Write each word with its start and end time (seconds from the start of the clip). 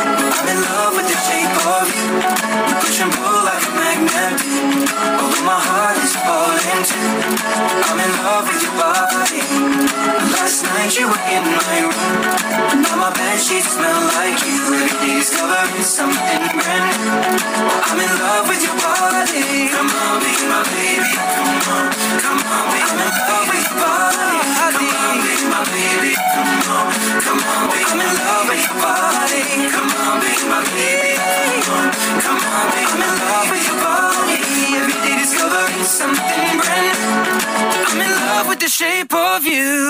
I'm 0.00 0.48
in 0.48 0.58
love 0.60 0.92
with 0.96 1.08
the 1.08 1.18
shape 1.26 1.56
of 1.76 1.86
you. 1.92 2.06
We 2.66 2.72
push 2.80 3.00
and 3.00 3.12
pull 3.12 3.40
like 3.44 3.64
a 3.68 3.72
magnet. 3.76 4.36
Although 5.20 5.44
my 5.44 5.60
heart 5.60 5.96
is 6.00 6.14
falling 6.24 6.82
too. 6.88 7.10
I'm 7.86 7.98
in 8.00 8.12
love 8.24 8.44
with 8.48 8.60
your 8.64 8.76
body. 8.80 9.42
Last 10.32 10.64
night 10.64 10.92
you 10.96 11.06
were 11.10 11.24
in 11.28 11.44
my 11.44 11.76
room. 11.84 12.22
Now 12.82 12.96
my 12.96 13.10
bed 13.12 13.38
sheets 13.38 13.72
smell 13.76 14.00
like 14.16 14.40
you. 14.46 14.60
Day 15.04 15.20
discovering 15.20 15.84
something 15.84 16.42
brand 16.56 16.86
new. 16.96 17.12
I'm 17.88 18.00
in 18.00 18.12
love 18.24 18.48
with 18.48 18.62
your 18.64 18.76
body. 18.80 19.68
Come 19.68 19.90
on, 19.90 20.16
be 20.24 20.32
my 20.48 20.62
baby. 20.72 21.49
Shape 38.80 39.12
of 39.12 39.44
you. 39.44 39.89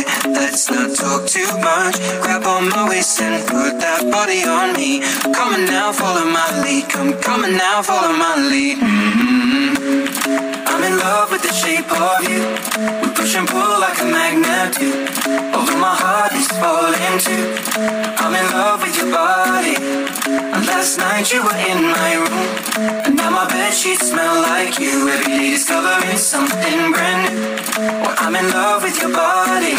let's 0.25 0.69
not 0.69 0.95
talk 0.95 1.27
too 1.27 1.47
much. 1.59 1.97
Grab 2.21 2.45
on 2.45 2.69
my 2.69 2.89
waist 2.89 3.21
and 3.21 3.45
put 3.47 3.79
that 3.79 4.09
body 4.11 4.43
on 4.43 4.73
me. 4.73 5.01
Come 5.33 5.53
on 5.53 5.65
now, 5.65 5.91
follow 5.91 6.25
my 6.25 6.61
lead. 6.63 6.89
Come, 6.89 7.13
come 7.21 7.43
on 7.43 7.57
now, 7.57 7.81
follow 7.81 8.13
my 8.13 8.35
lead. 8.49 8.77
Mm-hmm. 8.77 9.31
I'm 10.81 10.83
in 10.83 10.97
love 10.97 11.29
with 11.31 11.43
the 11.43 11.53
shape 11.53 11.91
of 11.91 12.23
you. 12.25 12.41
We 13.01 13.13
push 13.13 13.35
and 13.35 13.47
pull 13.47 13.79
like 13.79 13.99
a 14.01 14.05
magnet 14.05 14.73
do. 14.79 14.89
Although 15.53 15.77
my 15.77 15.93
heart 15.93 16.33
is 16.33 16.47
falling 16.57 17.17
too. 17.21 17.53
I'm 18.17 18.33
in 18.33 18.47
love 18.49 18.81
with 18.81 18.95
your 18.97 19.11
body. 19.11 19.75
And 20.25 20.65
last 20.65 20.97
night 20.97 21.31
you 21.31 21.43
were 21.43 21.59
in 21.69 21.85
my 21.85 22.11
room. 22.17 22.49
And 23.05 23.15
now 23.15 23.29
my 23.29 23.47
bed 23.47 23.73
sheets 23.73 24.09
smell 24.09 24.41
like 24.41 24.79
you. 24.79 25.09
Every 25.09 25.33
day 25.37 25.49
discovering 25.51 26.17
something 26.17 26.91
brand 26.91 27.29
new. 27.29 27.61
Well, 28.01 28.15
I'm 28.17 28.35
in 28.35 28.49
love 28.49 28.83
with 28.83 28.99
your 29.01 29.13
body. 29.13 29.75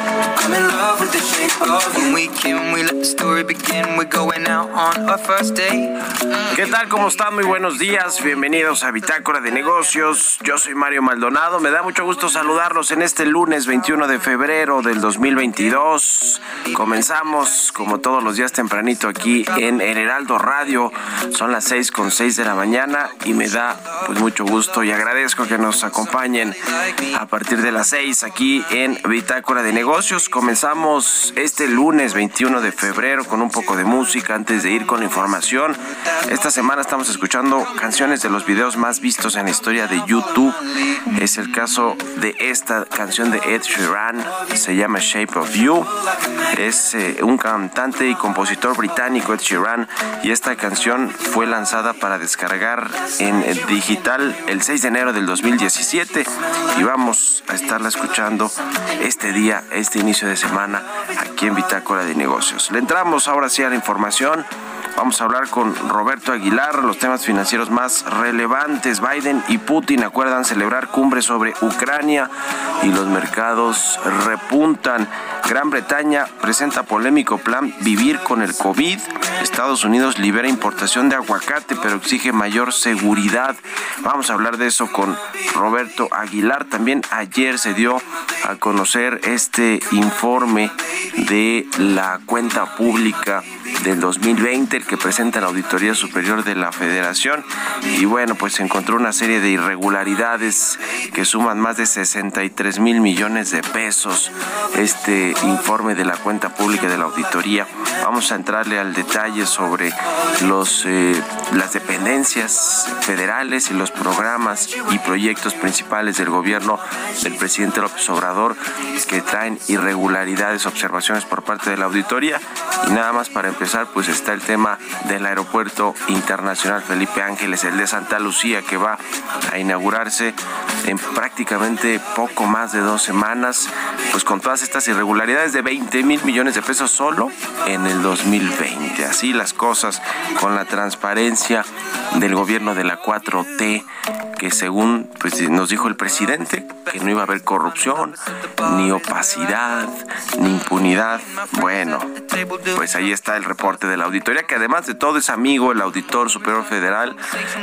I'm 0.00 0.54
in 0.54 0.68
love 0.68 1.00
with 1.00 1.12
the 1.12 1.18
shape 1.18 1.60
of 1.60 1.82
you. 1.96 2.02
When 2.02 2.14
we 2.14 2.28
can, 2.28 2.72
we 2.72 2.82
let 2.82 2.94
the 2.94 3.04
story 3.04 3.42
begin. 3.42 3.96
We're 3.96 4.04
going 4.04 4.46
out 4.46 4.70
on 4.70 5.08
our 5.08 5.18
first 5.18 5.56
date. 5.56 5.98
¿Qué 6.54 6.66
tal? 6.66 6.88
¿Cómo 6.88 7.08
están? 7.08 7.34
Muy 7.34 7.44
buenos 7.44 7.78
días. 7.78 8.22
Bienvenidos 8.22 8.84
a 8.84 8.90
Bitácora 8.90 9.40
de 9.40 9.50
Negocios. 9.50 10.38
Yo 10.44 10.56
soy 10.56 10.74
Mario 10.74 11.02
Maldonado. 11.02 11.58
Me 11.60 11.70
da 11.70 11.82
mucho 11.82 12.04
gusto 12.04 12.28
saludarlos 12.28 12.90
en 12.92 13.02
este 13.02 13.26
lunes 13.26 13.66
21 13.66 14.06
de 14.06 14.20
febrero 14.20 14.82
del 14.82 15.00
2022. 15.00 16.40
Comenzamos 16.74 17.72
como 17.72 17.98
todos 17.98 18.22
los 18.22 18.36
días 18.36 18.52
tempranito 18.52 19.08
aquí 19.08 19.44
en 19.56 19.80
El 19.80 19.98
Heraldo 19.98 20.38
Radio. 20.38 20.92
Son 21.32 21.50
las 21.50 21.64
6 21.64 21.90
con 21.90 22.10
6 22.10 22.36
de 22.36 22.44
la 22.44 22.54
mañana 22.54 23.10
y 23.24 23.34
me 23.34 23.48
da 23.48 23.76
pues 24.06 24.20
mucho 24.20 24.44
gusto 24.44 24.84
y 24.84 24.92
agradezco 24.92 25.46
que 25.46 25.58
nos 25.58 25.82
acompañen 25.84 26.54
a 27.18 27.26
partir 27.26 27.62
de 27.62 27.72
las 27.72 27.88
6 27.88 28.24
aquí 28.24 28.64
en 28.70 28.98
Bitácora 29.08 29.62
de 29.62 29.72
Negocios. 29.72 29.88
Comenzamos 30.30 31.32
este 31.34 31.66
lunes 31.66 32.14
21 32.14 32.60
de 32.60 32.70
febrero 32.70 33.24
con 33.24 33.42
un 33.42 33.50
poco 33.50 33.76
de 33.76 33.82
música 33.82 34.36
antes 34.36 34.62
de 34.62 34.70
ir 34.70 34.86
con 34.86 35.00
la 35.00 35.06
información. 35.06 35.76
Esta 36.30 36.52
semana 36.52 36.82
estamos 36.82 37.08
escuchando 37.08 37.66
canciones 37.80 38.22
de 38.22 38.30
los 38.30 38.46
videos 38.46 38.76
más 38.76 39.00
vistos 39.00 39.34
en 39.34 39.46
la 39.46 39.50
historia 39.50 39.88
de 39.88 40.00
YouTube. 40.06 40.54
Es 41.20 41.36
el 41.36 41.50
caso 41.50 41.96
de 42.20 42.36
esta 42.38 42.84
canción 42.84 43.32
de 43.32 43.38
Ed 43.38 43.62
Sheeran, 43.62 44.24
se 44.54 44.76
llama 44.76 45.00
Shape 45.00 45.36
of 45.36 45.52
You. 45.54 45.84
Es 46.56 46.94
eh, 46.94 47.18
un 47.22 47.36
cantante 47.36 48.08
y 48.08 48.14
compositor 48.14 48.76
británico, 48.76 49.34
Ed 49.34 49.40
Sheeran, 49.40 49.88
y 50.22 50.30
esta 50.30 50.54
canción 50.54 51.10
fue 51.10 51.44
lanzada 51.46 51.92
para 51.92 52.18
descargar 52.18 52.88
en 53.18 53.42
digital 53.66 54.36
el 54.46 54.62
6 54.62 54.82
de 54.82 54.88
enero 54.88 55.12
del 55.12 55.26
2017 55.26 56.24
y 56.78 56.82
vamos 56.84 57.42
a 57.48 57.54
estarla 57.54 57.88
escuchando 57.88 58.48
este 59.02 59.32
día, 59.32 59.64
este 59.78 59.98
inicio 59.98 60.28
de 60.28 60.36
semana 60.36 60.82
aquí 61.20 61.46
en 61.46 61.54
Bitácora 61.54 62.04
de 62.04 62.14
Negocios. 62.14 62.70
Le 62.70 62.78
entramos 62.78 63.28
ahora 63.28 63.48
sí 63.48 63.62
a 63.62 63.68
la 63.68 63.74
información. 63.74 64.44
Vamos 64.96 65.20
a 65.20 65.24
hablar 65.24 65.48
con 65.48 65.76
Roberto 65.88 66.32
Aguilar, 66.32 66.82
los 66.82 66.98
temas 66.98 67.24
financieros 67.24 67.70
más 67.70 68.04
relevantes. 68.04 69.00
Biden 69.00 69.44
y 69.46 69.58
Putin 69.58 70.02
acuerdan 70.02 70.44
celebrar 70.44 70.88
cumbre 70.88 71.22
sobre 71.22 71.54
Ucrania 71.60 72.28
y 72.82 72.88
los 72.88 73.06
mercados 73.06 74.00
repuntan. 74.26 75.06
Gran 75.48 75.70
Bretaña 75.70 76.26
presenta 76.42 76.82
polémico 76.82 77.38
plan 77.38 77.72
Vivir 77.82 78.18
con 78.18 78.42
el 78.42 78.56
COVID. 78.56 78.98
Estados 79.40 79.84
Unidos 79.84 80.18
libera 80.18 80.48
importación 80.48 81.08
de 81.08 81.14
aguacate, 81.14 81.76
pero 81.76 81.96
exige 81.96 82.32
mayor 82.32 82.72
seguridad. 82.72 83.54
Vamos 84.00 84.30
a 84.30 84.34
hablar 84.34 84.56
de 84.56 84.66
eso 84.66 84.90
con 84.90 85.16
Roberto 85.54 86.08
Aguilar. 86.10 86.64
También 86.64 87.02
ayer 87.12 87.60
se 87.60 87.72
dio 87.72 88.02
a 88.48 88.56
conocer 88.56 89.20
este 89.24 89.67
informe 89.92 90.70
de 91.28 91.66
la 91.78 92.20
cuenta 92.24 92.76
pública 92.76 93.42
del 93.84 94.00
2020, 94.00 94.76
el 94.76 94.86
que 94.86 94.96
presenta 94.96 95.40
la 95.40 95.48
Auditoría 95.48 95.94
Superior 95.94 96.44
de 96.44 96.54
la 96.54 96.72
Federación. 96.72 97.44
Y 97.98 98.04
bueno, 98.04 98.34
pues 98.34 98.54
se 98.54 98.62
encontró 98.62 98.96
una 98.96 99.12
serie 99.12 99.40
de 99.40 99.50
irregularidades 99.50 100.78
que 101.12 101.24
suman 101.24 101.58
más 101.60 101.76
de 101.76 101.86
63 101.86 102.78
mil 102.80 103.00
millones 103.00 103.50
de 103.50 103.62
pesos. 103.62 104.30
Este 104.76 105.34
informe 105.44 105.94
de 105.94 106.04
la 106.04 106.16
cuenta 106.16 106.54
pública 106.54 106.88
de 106.88 106.98
la 106.98 107.04
auditoría. 107.04 107.66
Vamos 108.02 108.32
a 108.32 108.36
entrarle 108.36 108.78
al 108.78 108.94
detalle 108.94 109.46
sobre 109.46 109.92
los 110.42 110.84
eh, 110.86 111.20
las 111.52 111.72
dependencias 111.72 112.86
federales 113.00 113.70
y 113.70 113.74
los 113.74 113.90
programas 113.90 114.68
y 114.90 114.98
proyectos 114.98 115.54
principales 115.54 116.18
del 116.18 116.30
gobierno 116.30 116.78
del 117.22 117.34
presidente 117.36 117.80
López 117.80 118.08
Obrador 118.10 118.56
que 119.08 119.22
traen 119.22 119.57
irregularidades, 119.68 120.66
observaciones 120.66 121.24
por 121.24 121.42
parte 121.42 121.70
de 121.70 121.76
la 121.76 121.86
auditoría. 121.86 122.40
Y 122.88 122.92
nada 122.92 123.12
más 123.12 123.28
para 123.28 123.48
empezar, 123.48 123.88
pues 123.92 124.08
está 124.08 124.32
el 124.32 124.40
tema 124.40 124.78
del 125.04 125.26
aeropuerto 125.26 125.94
internacional 126.08 126.82
Felipe 126.82 127.22
Ángeles, 127.22 127.64
el 127.64 127.76
de 127.76 127.86
Santa 127.86 128.18
Lucía, 128.18 128.62
que 128.62 128.76
va 128.76 128.98
a 129.52 129.58
inaugurarse 129.58 130.34
en 130.86 130.98
prácticamente 130.98 132.00
poco 132.14 132.46
más 132.46 132.72
de 132.72 132.80
dos 132.80 133.02
semanas, 133.02 133.68
pues 134.12 134.24
con 134.24 134.40
todas 134.40 134.62
estas 134.62 134.86
irregularidades 134.88 135.52
de 135.52 135.62
20 135.62 136.02
mil 136.04 136.22
millones 136.24 136.54
de 136.54 136.62
pesos 136.62 136.90
solo 136.90 137.30
en 137.66 137.86
el 137.86 138.02
2020. 138.02 139.04
Así 139.04 139.32
las 139.32 139.52
cosas 139.52 140.00
con 140.40 140.54
la 140.54 140.64
transparencia 140.64 141.64
del 142.16 142.34
gobierno 142.34 142.74
de 142.74 142.84
la 142.84 143.00
4T, 143.02 143.84
que 144.38 144.50
según 144.50 145.10
pues, 145.20 145.48
nos 145.48 145.68
dijo 145.68 145.88
el 145.88 145.96
presidente, 145.96 146.66
que 146.90 147.00
no 147.00 147.10
iba 147.10 147.20
a 147.20 147.24
haber 147.24 147.42
corrupción, 147.42 148.14
ni 148.76 148.90
opacidad, 148.90 149.47
ni 150.38 150.50
impunidad. 150.50 151.20
Bueno, 151.52 151.98
pues 152.76 152.94
ahí 152.94 153.12
está 153.12 153.36
el 153.36 153.44
reporte 153.44 153.86
de 153.86 153.96
la 153.96 154.04
auditoría, 154.04 154.44
que 154.44 154.54
además 154.54 154.86
de 154.86 154.94
todo 154.94 155.18
es 155.18 155.30
amigo 155.30 155.72
el 155.72 155.80
auditor 155.80 156.30
superior 156.30 156.64
federal, 156.64 157.16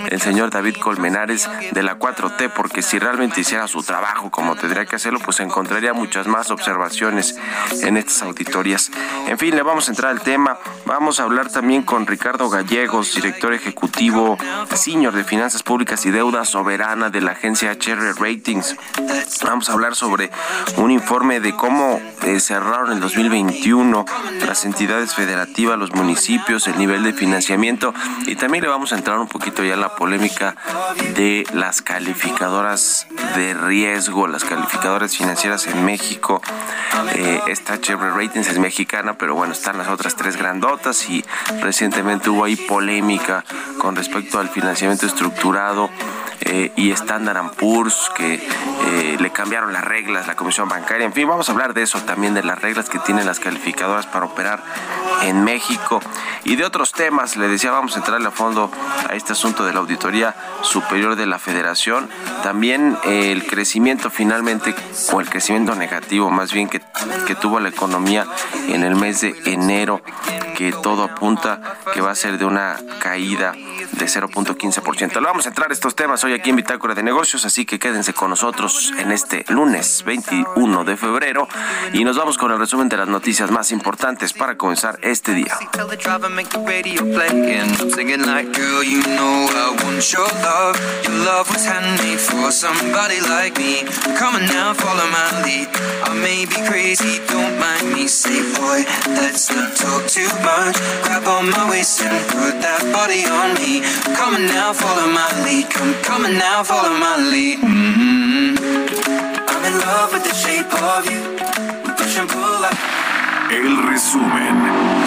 el 0.10 0.22
señor 0.22 0.50
David 0.50 0.78
Colmenares 0.78 1.50
de 1.72 1.84
la 1.84 2.00
4T, 2.00 2.52
porque 2.54 2.82
si 2.82 3.00
realmente 3.00 3.42
hiciera 3.42 3.68
su 3.68 3.84
trabajo 3.84 4.32
como 4.32 4.56
tendría 4.56 4.86
que 4.86 4.96
hacerlo, 4.96 5.20
pues 5.20 5.40
encontraría 5.40 5.94
muchas 5.94 6.28
más 6.28 6.52
observaciones 6.52 7.36
en 7.82 7.98
estas 7.98 8.24
auditorías. 8.24 8.92
En 9.28 9.38
fin, 9.38 9.56
le 9.56 9.62
vamos 9.62 9.88
a 9.88 9.92
entrar 9.92 10.12
al 10.12 10.22
tema. 10.22 10.58
Vamos 10.86 11.20
a 11.20 11.24
hablar 11.24 11.50
también 11.50 11.84
con 11.84 12.08
Ricardo 12.08 12.50
Gallegos, 12.50 13.16
director 13.16 13.54
ejecutivo 13.54 14.38
senior 14.74 15.14
de 15.14 15.24
Finanzas 15.24 15.64
Públicas 15.64 16.06
y 16.06 16.12
Deuda 16.12 16.46
Soberana 16.46 17.10
de 17.10 17.22
la 17.22 17.32
agencia 17.32 17.72
HR 17.72 18.16
Ratings. 18.20 18.76
Vamos 19.44 19.70
a 19.70 19.74
hablar 19.74 19.96
sobre 19.96 20.32
un 20.78 20.92
informe 20.92 21.40
de 21.40 21.56
cómo 21.56 21.75
eh, 22.24 22.40
cerraron 22.40 22.92
el 22.92 23.00
2021 23.00 24.06
las 24.46 24.66
entidades 24.66 25.14
federativas, 25.14 25.78
los 25.78 25.94
municipios, 25.94 26.68
el 26.68 26.78
nivel 26.78 27.04
de 27.04 27.14
financiamiento 27.14 27.94
y 28.26 28.36
también 28.36 28.64
le 28.64 28.70
vamos 28.70 28.94
a 28.94 28.98
entrar 28.98 29.20
un 29.20 29.28
poquito 29.28 29.64
ya 29.64 29.76
a 29.76 29.78
la 29.78 29.96
polémica 29.96 30.56
de 31.16 31.46
las 31.54 31.82
calificadoras 31.82 33.08
de 33.36 33.54
riesgo, 33.54 34.28
las 34.28 34.44
calificadoras 34.44 35.16
financieras 35.16 35.68
en 35.68 35.86
México. 35.86 36.42
Eh, 37.16 37.42
esta 37.48 37.76
HR 37.76 38.16
Ratings 38.16 38.48
es 38.48 38.60
mexicana, 38.60 39.18
pero 39.18 39.36
bueno, 39.36 39.54
están 39.54 39.78
las 39.78 39.88
otras 39.88 40.16
tres 40.16 40.38
grandotas 40.38 41.10
y 41.10 41.24
recientemente 41.62 42.30
hubo 42.30 42.46
ahí 42.46 42.56
polémica 42.56 43.44
con 43.80 43.96
respecto 43.96 44.40
al 44.40 44.50
financiamiento 44.50 45.06
estructurado 45.06 45.90
eh, 46.46 46.72
y 46.76 46.92
Standard 46.92 47.52
Poor's 47.56 48.12
que 48.16 48.36
eh, 48.36 49.18
le 49.20 49.32
cambiaron 49.32 49.74
las 49.74 49.84
reglas, 49.84 50.28
la 50.28 50.36
Comisión 50.36 50.70
Bancaria. 50.70 51.06
En 51.06 51.14
fin, 51.14 51.28
vamos 51.28 51.50
a 51.50 51.52
hablar 51.52 51.74
de 51.74 51.82
eso 51.82 52.00
también, 52.02 52.36
de 52.36 52.44
las 52.44 52.62
reglas 52.62 52.88
que 52.88 53.00
tienen 53.00 53.26
las 53.26 53.40
calificadoras 53.40 54.06
para 54.06 54.26
operar 54.26 54.64
en 55.24 55.44
México 55.44 56.00
y 56.44 56.56
de 56.56 56.64
otros 56.64 56.92
temas. 56.92 57.36
Le 57.36 57.48
decía, 57.48 57.72
vamos 57.72 57.96
a 57.96 58.00
entrarle 58.00 58.28
a 58.28 58.32
fondo 58.32 58.72
a 59.10 59.16
este 59.16 59.34
asunto 59.34 59.66
de 59.66 59.74
la 59.74 59.80
Auditoría 59.80 60.36
Superior 60.62 61.16
de 61.16 61.26
la 61.26 61.40
Federación. 61.40 62.10
También 62.44 62.96
eh, 63.06 63.32
el 63.32 63.46
crecimiento 63.48 64.12
finalmente, 64.12 64.76
o 65.12 65.20
el 65.20 65.30
crecimiento 65.30 65.76
negativo 65.76 66.30
más 66.30 66.54
bien 66.54 66.70
que, 66.70 66.80
que 67.26 67.36
tuvo 67.36 67.60
la 67.60 67.70
economía 67.70 68.28
en 68.68 68.84
el 68.84 68.96
mes 68.96 69.22
de 69.22 69.36
enero, 69.46 70.02
que 70.56 70.72
todo 70.72 71.04
apunta 71.04 71.60
que 71.94 72.02
va 72.02 72.12
a 72.12 72.16
ser 72.16 72.38
de 72.38 72.46
una 72.46 72.78
caída 73.00 73.52
de 73.52 74.06
0.15%. 74.06 75.14
Le 75.14 75.22
vamos 75.22 75.46
a 75.46 75.50
entrar 75.50 75.70
a 75.70 75.74
estos 75.74 75.96
temas 75.96 76.24
hoy 76.24 76.34
aquí 76.36 76.50
en 76.50 76.58
Bitácora 76.58 76.94
de 76.94 77.04
Negocios, 77.04 77.46
así 77.46 77.66
que 77.66 77.80
quédense 77.80 78.14
con 78.14 78.30
nosotros 78.30 78.94
en 78.98 79.12
este 79.12 79.46
lunes 79.50 80.04
21 80.06 80.84
de 80.84 80.98
febrero 80.98 81.48
y 81.94 82.04
nos 82.04 82.18
vamos 82.18 82.38
con 82.38 82.52
el 82.52 82.60
resumen 82.60 82.90
de 82.90 82.98
las 82.98 83.08
noticias 83.08 83.52
más 83.52 83.72
importantes 83.72 84.34
para 84.34 84.58
comenzar 84.58 85.00
este 85.02 85.34
día. 85.34 85.58
Come 106.08 106.25
now, 106.34 106.64
follow 106.64 106.98
my 106.98 107.18
lead. 107.18 107.60
Come, 107.60 107.70
come 107.72 107.80
now, 107.80 107.94
follow 107.94 108.10
my 108.10 108.12
lead. 108.52 108.56
Mm-hmm. 108.56 108.56
I'm 109.48 109.66
in 109.66 109.80
love 109.80 110.14
with 110.14 110.24
the 110.24 110.34
shape 110.34 110.74
of 110.74 111.06
you. 111.06 111.22
We 111.86 111.94
push 111.94 112.18
and 112.18 112.30
pull 112.30 112.62
like. 112.62 113.06
El 113.52 113.88
resumen. 113.88 115.05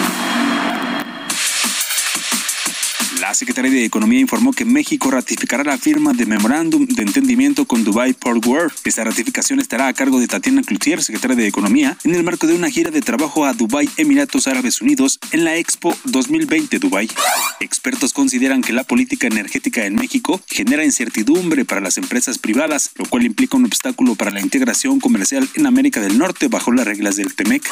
La 3.19 3.33
Secretaría 3.33 3.71
de 3.71 3.83
Economía 3.83 4.21
informó 4.21 4.53
que 4.53 4.63
México 4.63 5.11
ratificará 5.11 5.65
la 5.65 5.77
firma 5.77 6.13
de 6.13 6.25
memorándum 6.25 6.85
de 6.85 7.03
entendimiento 7.03 7.65
con 7.65 7.83
Dubai 7.83 8.13
Port 8.13 8.45
World. 8.45 8.71
Esta 8.85 9.03
ratificación 9.03 9.59
estará 9.59 9.87
a 9.87 9.93
cargo 9.93 10.21
de 10.21 10.27
Tatiana 10.27 10.61
Cloutier, 10.61 11.03
secretaria 11.03 11.35
de 11.35 11.47
Economía, 11.47 11.97
en 12.05 12.15
el 12.15 12.23
marco 12.23 12.47
de 12.47 12.55
una 12.55 12.69
gira 12.69 12.91
de 12.91 13.01
trabajo 13.01 13.45
a 13.45 13.53
Dubai, 13.53 13.89
Emiratos 13.97 14.47
Árabes 14.47 14.81
Unidos, 14.81 15.19
en 15.31 15.43
la 15.43 15.57
Expo 15.57 15.97
2020 16.05 16.79
Dubai. 16.79 17.09
Expertos 17.59 18.13
consideran 18.13 18.61
que 18.61 18.71
la 18.71 18.85
política 18.85 19.27
energética 19.27 19.85
en 19.85 19.95
México 19.95 20.41
genera 20.47 20.85
incertidumbre 20.85 21.65
para 21.65 21.81
las 21.81 21.97
empresas 21.97 22.37
privadas, 22.37 22.91
lo 22.95 23.05
cual 23.05 23.25
implica 23.25 23.57
un 23.57 23.65
obstáculo 23.65 24.15
para 24.15 24.31
la 24.31 24.39
integración 24.39 25.01
comercial 25.01 25.49
en 25.55 25.65
América 25.65 25.99
del 25.99 26.17
Norte 26.17 26.47
bajo 26.47 26.71
las 26.71 26.85
reglas 26.85 27.17
del 27.17 27.35
TEMEC. 27.35 27.63